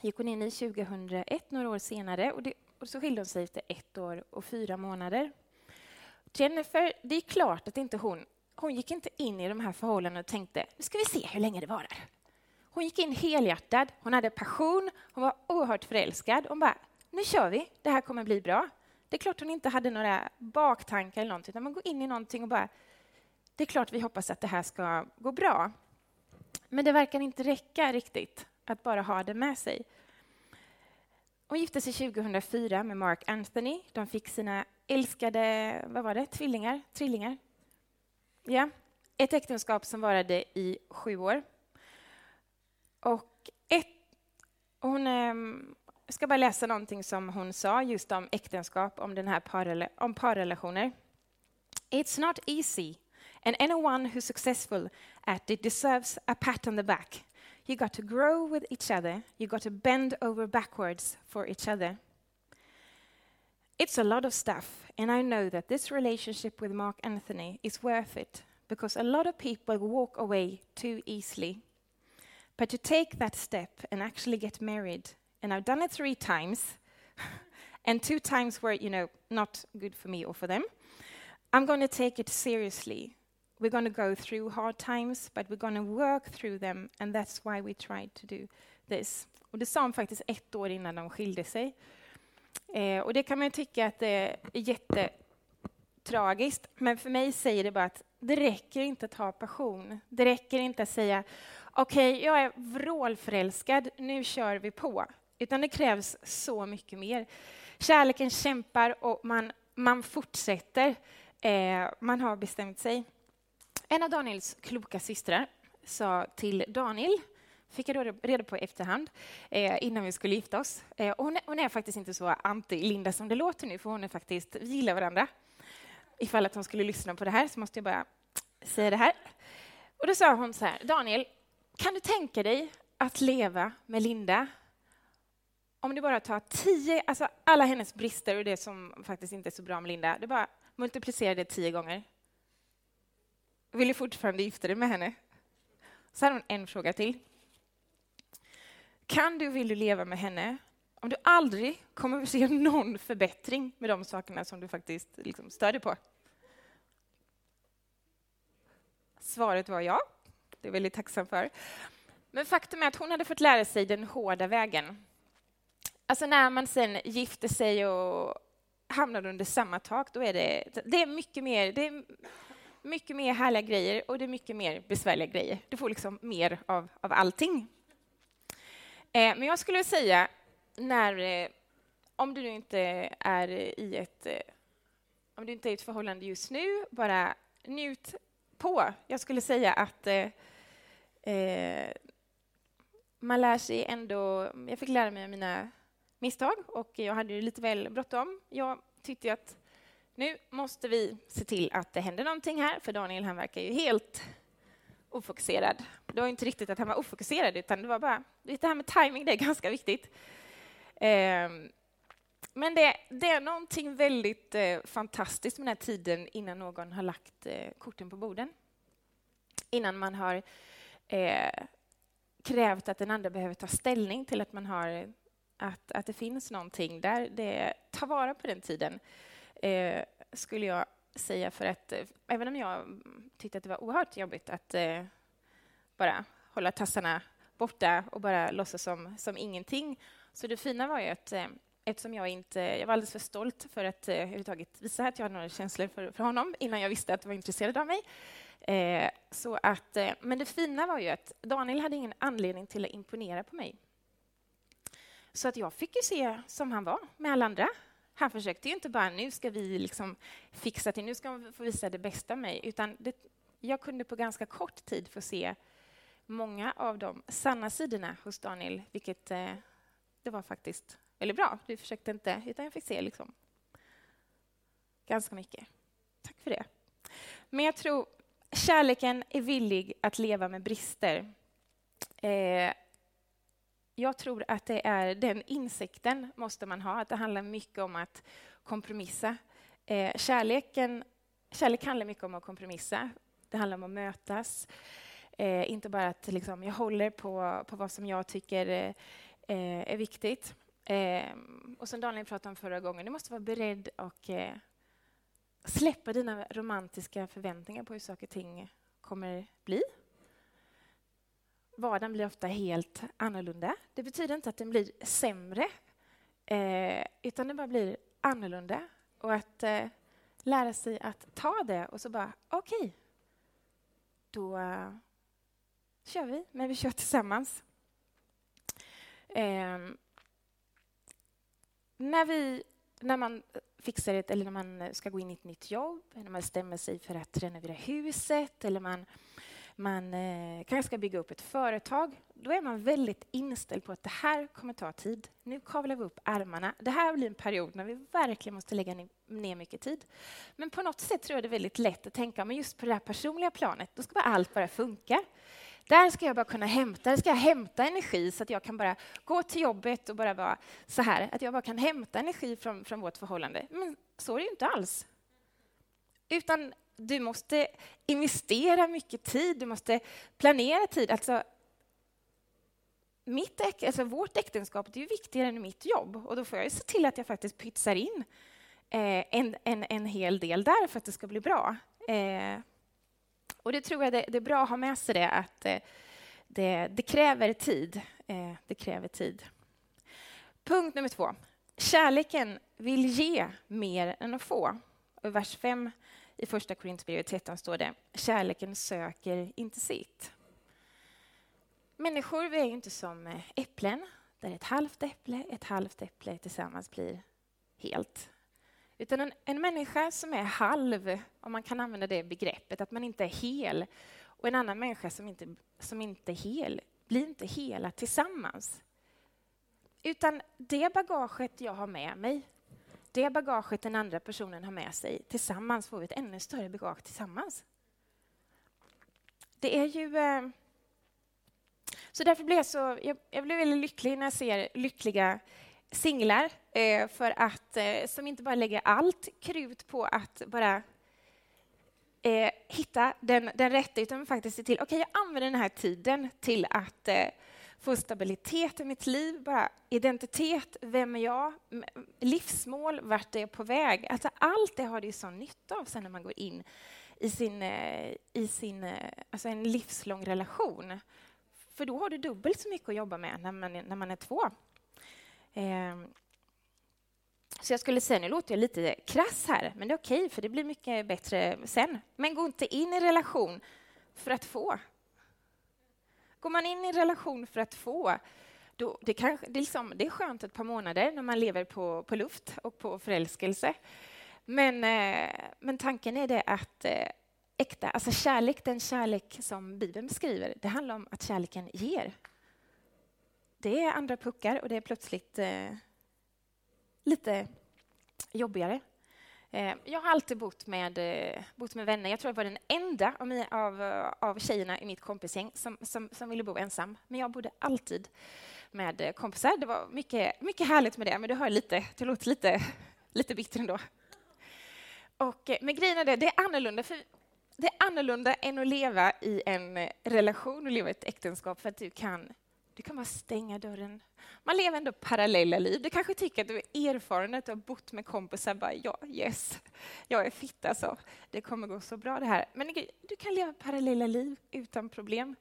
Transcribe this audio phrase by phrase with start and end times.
[0.00, 2.32] gick hon in i 2001, några år senare.
[2.32, 5.30] Och, det, och så skilde hon sig efter ett år och fyra månader.
[6.34, 8.26] Jennifer, det är klart att inte hon...
[8.60, 11.40] Hon gick inte in i de här förhållandena och tänkte nu ska vi se hur
[11.40, 12.04] länge det varar.
[12.70, 16.46] Hon gick in helhjärtad, hon hade passion, hon var oerhört förälskad.
[16.48, 16.78] Hon bara,
[17.10, 18.68] nu kör vi, det här kommer bli bra.
[19.08, 22.06] Det är klart hon inte hade några baktankar eller någonting, utan man går in i
[22.06, 22.68] någonting och bara,
[23.56, 25.72] det är klart vi hoppas att det här ska gå bra.
[26.68, 29.82] Men det verkar inte räcka riktigt att bara ha det med sig.
[31.48, 33.80] Hon gifte sig 2004 med Mark Anthony.
[33.92, 36.80] De fick sina älskade, vad var det, tvillingar?
[36.92, 37.36] Trillingar?
[38.50, 38.68] Ja,
[39.16, 41.42] ett äktenskap som varade i sju år.
[43.00, 43.86] Och ett,
[44.80, 45.74] hon, ehm,
[46.06, 49.88] jag ska bara läsa någonting som hon sa just om äktenskap, om, den här parrela,
[49.96, 50.92] om parrelationer.
[51.90, 52.94] It's not easy
[53.42, 54.88] and anyone who's successful
[55.20, 57.24] at it deserves a pat on the back.
[57.66, 59.22] You got to grow with each other.
[59.38, 61.96] You got to bend over backwards for each other.
[63.78, 67.82] It's a lot of stuff, and I know that this relationship with Mark Anthony is
[67.82, 71.60] worth it because a lot of people walk away too easily.
[72.56, 75.10] But to take that step and actually get married,
[75.42, 76.76] and I've done it three times,
[77.84, 80.64] and two times were, you know, not good for me or for them,
[81.52, 83.16] I'm going to take it seriously
[83.60, 87.14] we're going to go through hard times, but we're going to work through them, and
[87.14, 88.48] that's why we tried to do
[88.88, 89.26] this.
[89.50, 91.76] Och det sa hon faktiskt ett år innan de skilde sig.
[92.74, 97.72] Eh, och det kan man tycka att det är jättetragiskt, men för mig säger det
[97.72, 100.00] bara att det räcker inte att ha passion.
[100.08, 101.24] Det räcker inte att säga
[101.72, 105.06] okej, okay, jag är vrålförälskad, nu kör vi på.
[105.38, 107.26] Utan det krävs så mycket mer.
[107.78, 110.94] Kärleken kämpar och man, man fortsätter.
[111.40, 113.04] Eh, man har bestämt sig.
[113.88, 115.46] En av Daniels kloka systrar
[115.84, 117.18] sa till Daniel,
[117.70, 119.10] fick jag reda på i efterhand,
[119.50, 120.82] eh, innan vi skulle gifta oss.
[120.96, 124.04] Eh, hon, är, hon, är, faktiskt inte så anti-Linda som det låter nu, för hon
[124.04, 125.26] är faktiskt, vi gillar varandra.
[126.18, 128.04] Ifall att hon skulle lyssna på det här så måste jag bara
[128.62, 129.12] säga det här.
[129.96, 131.24] Och då sa hon så här, Daniel,
[131.76, 134.46] kan du tänka dig att leva med Linda
[135.80, 139.50] om du bara tar tio, alltså alla hennes brister och det som faktiskt inte är
[139.50, 140.46] så bra med Linda, du bara
[140.76, 142.02] multiplicerar det tio gånger
[143.72, 145.14] vill du fortfarande gifta dig med henne?
[146.12, 147.18] Så hade hon en fråga till.
[149.08, 150.56] Kan du, vill du leva med henne
[150.94, 155.50] om du aldrig kommer att se någon förbättring med de sakerna som du faktiskt liksom
[155.50, 155.96] stödjer på?
[159.20, 160.00] Svaret var ja.
[160.50, 161.50] Det är jag väldigt tacksam för.
[162.30, 165.06] Men faktum är att hon hade fått lära sig den hårda vägen.
[166.06, 168.34] Alltså när man sen gifter sig och
[168.86, 172.04] hamnar under samma tak, då är det, det är mycket mer, det är
[172.82, 175.58] mycket mer härliga grejer och det är mycket mer besvärliga grejer.
[175.68, 177.68] Du får liksom mer av, av allting.
[179.12, 180.28] Eh, men jag skulle säga,
[180.76, 181.48] när, eh,
[182.16, 182.78] om du inte
[183.18, 183.48] är
[183.80, 184.40] i ett eh,
[185.38, 187.34] om du inte är i ett förhållande just nu, bara
[187.64, 188.14] njut
[188.56, 188.92] på.
[189.06, 190.28] Jag skulle säga att eh,
[191.34, 191.92] eh,
[193.18, 194.52] man lär sig ändå...
[194.68, 195.70] Jag fick lära mig av mina
[196.18, 198.40] misstag och jag hade lite väl bråttom.
[198.48, 199.56] Jag tyckte att
[200.14, 203.72] nu måste vi se till att det händer någonting här, för Daniel han verkar ju
[203.72, 204.22] helt
[205.10, 205.84] ofokuserad.
[206.06, 208.22] Det var inte riktigt att han var ofokuserad, utan det var bara...
[208.42, 210.10] Det här med timing, det är ganska viktigt.
[211.00, 211.72] Ehm,
[212.54, 217.02] men det, det, är någonting väldigt eh, fantastiskt med den här tiden innan någon har
[217.02, 218.52] lagt eh, korten på borden.
[219.70, 220.42] Innan man har
[221.08, 221.64] eh,
[222.44, 225.12] krävt att den andra behöver ta ställning till att man har
[225.56, 227.28] att, att det finns någonting där.
[227.30, 229.00] Det, ta vara på den tiden,
[229.62, 230.84] eh, skulle jag
[231.14, 231.50] säga.
[231.50, 233.00] För att eh, även om jag
[233.36, 235.04] tyckte att det var oerhört jobbigt att eh,
[235.96, 236.24] bara
[236.54, 237.22] hålla tassarna
[237.58, 240.00] borta och bara låtsas som, som ingenting.
[240.32, 241.46] Så det fina var ju att eh,
[241.84, 242.60] eftersom jag inte...
[242.60, 245.88] Jag var alldeles för stolt för att eh, överhuvudtaget visa att jag hade några känslor
[245.88, 248.00] för, för honom innan jag visste att han var intresserad av mig.
[248.60, 252.84] Eh, så att, eh, men det fina var ju att Daniel hade ingen anledning till
[252.84, 253.76] att imponera på mig.
[255.32, 257.68] Så att jag fick ju se som han var med alla andra.
[258.18, 260.16] Han försökte ju inte bara nu ska vi liksom
[260.52, 263.16] fixa till, nu ska vi få visa det bästa av mig, utan det,
[263.60, 265.54] jag kunde på ganska kort tid få se
[266.26, 269.54] många av de sanna sidorna hos Daniel, vilket eh,
[270.22, 271.58] det var faktiskt väldigt bra.
[271.66, 273.34] Du försökte inte, utan jag fick se liksom
[275.06, 275.66] ganska mycket.
[276.22, 276.64] Tack för det.
[277.50, 278.06] Men jag tror
[278.52, 281.34] kärleken är villig att leva med brister.
[282.16, 282.72] Eh,
[283.98, 287.96] jag tror att det är den insikten måste man ha, att det handlar mycket om
[287.96, 288.22] att
[288.62, 289.36] kompromissa.
[289.86, 291.04] Eh, kärleken,
[291.50, 293.10] kärlek handlar mycket om att kompromissa.
[293.48, 294.68] Det handlar om att mötas.
[295.38, 298.94] Eh, inte bara att liksom, jag håller på, på vad som jag tycker eh,
[299.56, 300.54] eh är viktigt.
[300.84, 301.24] Eh,
[301.78, 304.54] och som Daniel pratade om förra gången, du måste vara beredd och eh,
[305.64, 309.82] släppa dina romantiska förväntningar på hur saker och ting kommer bli.
[311.78, 313.76] Vardagen blir ofta helt annorlunda.
[313.94, 315.68] Det betyder inte att den blir sämre,
[316.46, 318.88] eh, utan den bara blir annorlunda.
[319.18, 319.86] Och att eh,
[320.42, 322.90] lära sig att ta det och så bara, okej, okay,
[324.30, 324.92] då eh,
[326.04, 327.62] kör vi, men vi kör tillsammans.
[329.28, 329.78] Eh,
[331.96, 332.62] när, vi,
[333.00, 333.42] när man
[333.78, 336.76] fixar ett, eller när man ska gå in i ett nytt jobb, när man bestämmer
[336.76, 339.06] sig för att renovera huset eller man,
[339.78, 344.02] man eh, kanske ska bygga upp ett företag, då är man väldigt inställd på att
[344.02, 345.28] det här kommer ta tid.
[345.42, 346.74] Nu kavlar vi upp ärmarna.
[346.78, 348.94] Det här blir en period när vi verkligen måste lägga
[349.26, 350.04] ner mycket tid.
[350.56, 352.86] Men på något sätt tror jag det är väldigt lätt att tänka, men just på
[352.86, 355.24] det här personliga planet, då ska bara allt bara funka.
[355.88, 358.76] Där ska jag bara kunna hämta, där ska jag hämta energi så att jag kan
[358.76, 362.56] bara gå till jobbet och bara vara så här, att jag bara kan hämta energi
[362.56, 363.66] från, från vårt förhållande.
[363.70, 365.06] Men så är det ju inte alls.
[366.28, 367.68] Utan du måste
[368.06, 370.00] investera mycket tid, du måste
[370.38, 371.10] planera tid.
[371.10, 371.42] Alltså,
[373.24, 376.58] mitt äk, alltså vårt äktenskap det är ju viktigare än mitt jobb och då får
[376.58, 378.24] jag se till att jag faktiskt pytsar in
[378.90, 381.76] eh, en, en, en hel del där för att det ska bli bra.
[382.08, 382.60] Eh,
[383.56, 385.78] och det tror jag det, det, är bra att ha med sig det, att eh,
[386.46, 388.00] det, det kräver tid.
[388.26, 389.42] Eh, det kräver tid.
[390.64, 391.34] Punkt nummer två.
[391.76, 394.78] Kärleken vill ge mer än att få.
[395.22, 395.90] Vers 5
[396.38, 400.32] i första Korinthierbrevet 13 står det kärleken söker inte sitt.
[401.96, 404.06] Människor vi är ju inte som eh, äpplen,
[404.40, 407.22] där ett halvt äpple, ett halvt äpple tillsammans blir
[407.76, 408.30] helt.
[408.98, 413.04] Utan en, en människa som är halv, om man kan använda det begreppet, att man
[413.04, 413.86] inte är hel,
[414.20, 418.82] och en annan människa som inte, som inte är hel, blir inte hela tillsammans.
[420.02, 422.42] Utan det bagaget jag har med mig,
[423.12, 427.02] det bagaget den andra personen har med sig, tillsammans får vi ett ännu större bagage
[427.02, 427.64] tillsammans.
[429.60, 430.16] Det är ju...
[430.16, 430.42] Eh,
[432.12, 432.98] så därför blir jag så...
[433.02, 435.40] Jag, jag blir väldigt lycklig när jag ser lyckliga
[435.90, 440.82] singlar eh, för att, eh, som inte bara lägger allt krut på att bara
[442.22, 445.68] eh, hitta den, den rätta, utan faktiskt se till, okej, okay, jag använder den här
[445.68, 447.26] tiden till att eh,
[447.80, 451.52] få stabilitet i mitt liv, bara identitet, vem är jag,
[452.20, 454.06] livsmål, vart är jag på väg?
[454.10, 456.64] Alltså allt det har det ju sån nytta av sen när man går in
[457.20, 461.00] i sin, eh, i sin eh, alltså en livslång relation.
[461.74, 464.16] För då har du dubbelt så mycket att jobba med när man, när man är
[464.16, 464.42] två.
[465.54, 466.08] Ehm,
[467.60, 470.28] så jag skulle säga, nu låter jag lite krass här, men det är okej, okay,
[470.28, 471.98] för det blir mycket bättre sen.
[472.16, 473.60] Men gå inte in i relation
[474.14, 474.78] för att få.
[476.40, 478.18] Går man in i en relation för att få,
[478.76, 481.64] då, det, kanske, det, är liksom, det är skönt ett par månader när man lever
[481.64, 483.74] på, på luft och på förälskelse.
[484.44, 485.30] Men, eh,
[485.60, 487.08] men tanken är det att eh,
[487.56, 492.12] äkta, alltså kärlek, den kärlek som Bibeln beskriver, det handlar om att kärleken ger.
[493.58, 495.68] det är andra puckar och det är plötsligt eh,
[497.04, 497.48] lite
[498.32, 498.80] jobbigare.
[499.50, 502.10] Eh, jag har alltid bott med, eh, bott med vänner.
[502.10, 505.78] Jag tror jag var den enda av, av, eh, av tjejerna i mitt kompisgäng som,
[505.82, 506.96] som, som ville bo ensam.
[507.08, 508.08] Men jag bodde alltid
[508.70, 509.56] med kompisar.
[509.58, 512.60] Det var mycket, mycket härligt med det, men du hör lite, det låter lite,
[513.12, 513.78] lite bitter ändå.
[515.16, 516.82] Och, men grejen är det, det är annorlunda.
[516.82, 516.98] För
[517.56, 521.68] det är annorlunda än att leva i en relation och leva i ett äktenskap för
[521.68, 522.32] att du kan,
[522.78, 524.02] du kan bara stänga dörren.
[524.44, 525.82] Man lever ändå parallella liv.
[525.82, 528.54] Du kanske tycker att du är erfaren, att du har bott med kompisar.
[528.54, 529.58] Bara, ja, yes,
[530.08, 530.96] jag är fitt alltså.
[531.30, 532.44] Det kommer gå så bra det här.
[532.54, 532.74] Men
[533.08, 535.36] du kan leva parallella liv utan problem.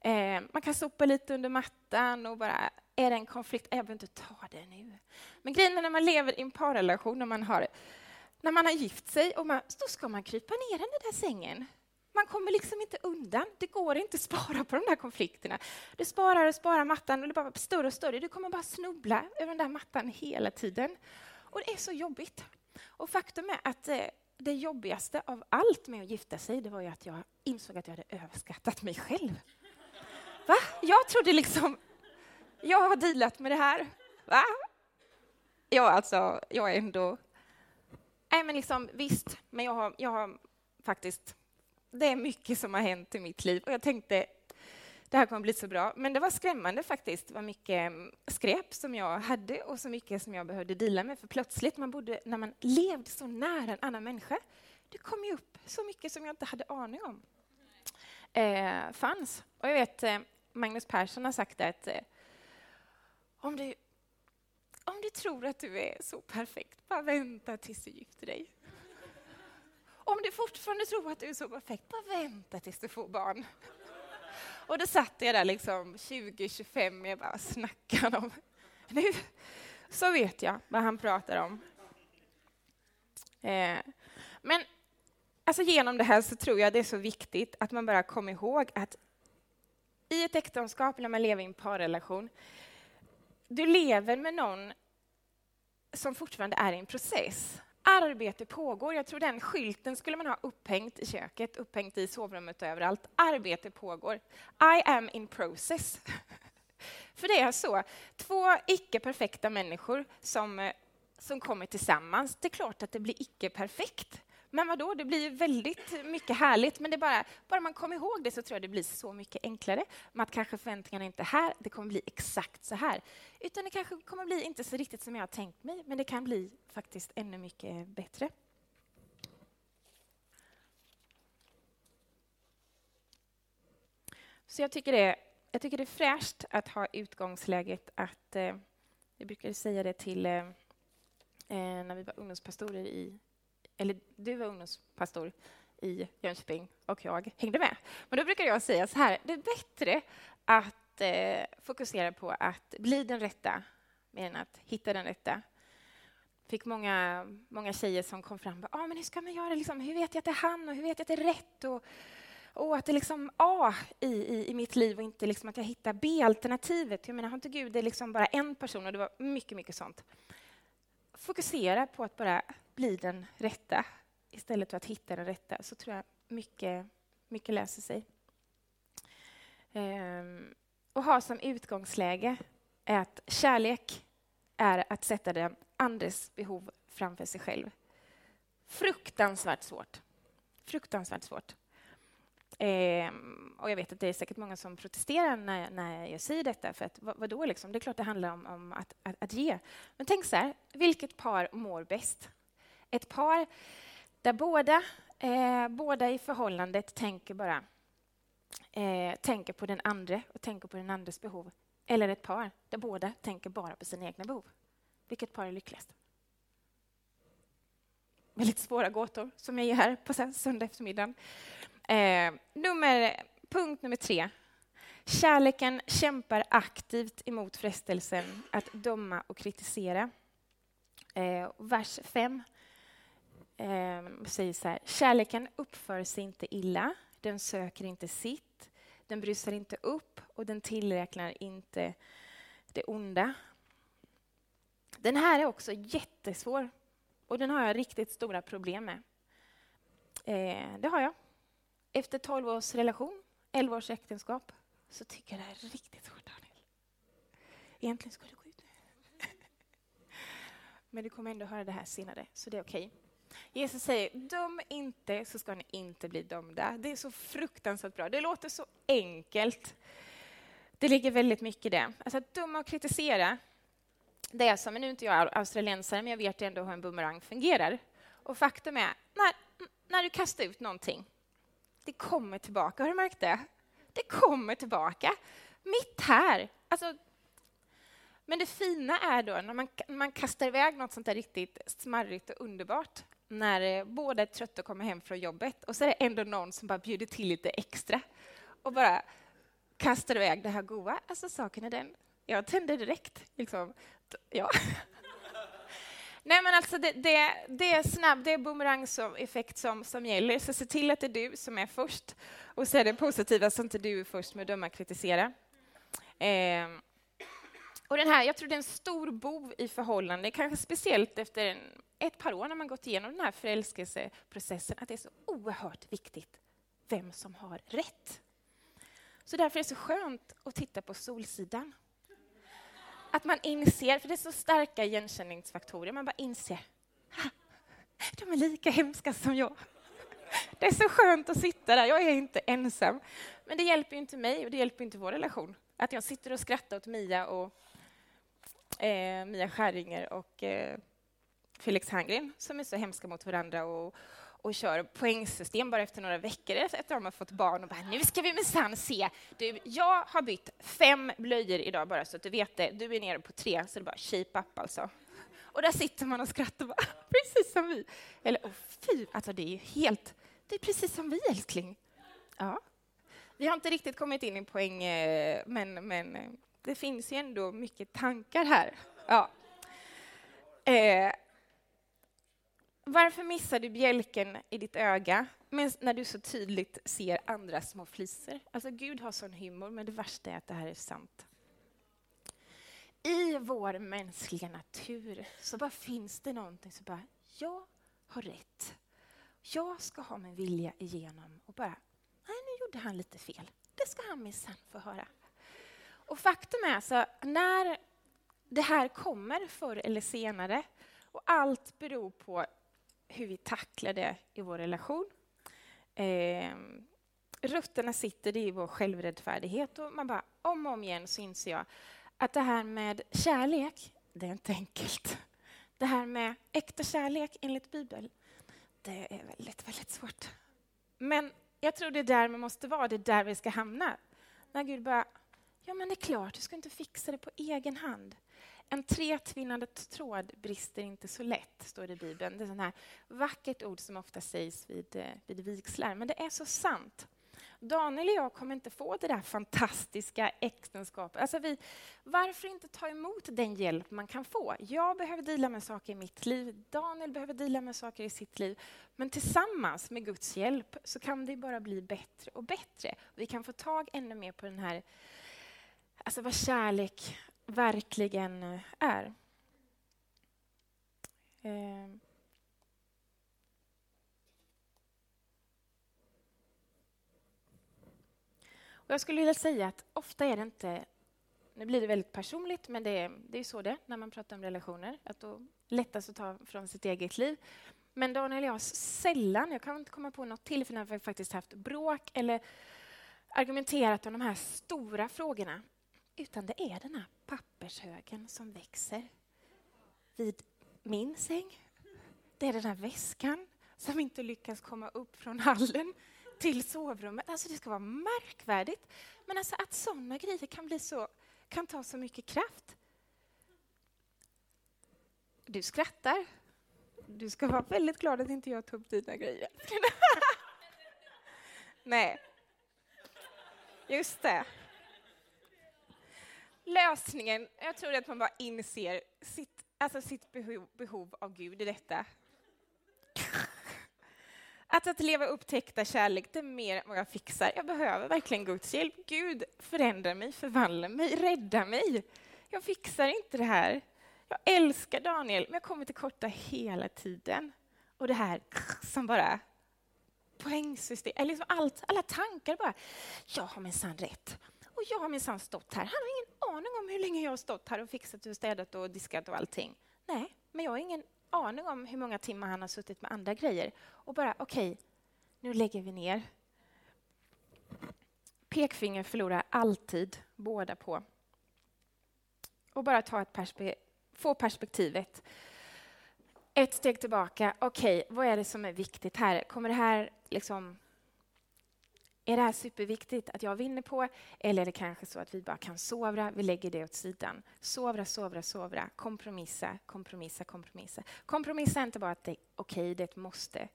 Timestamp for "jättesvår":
245.72-246.70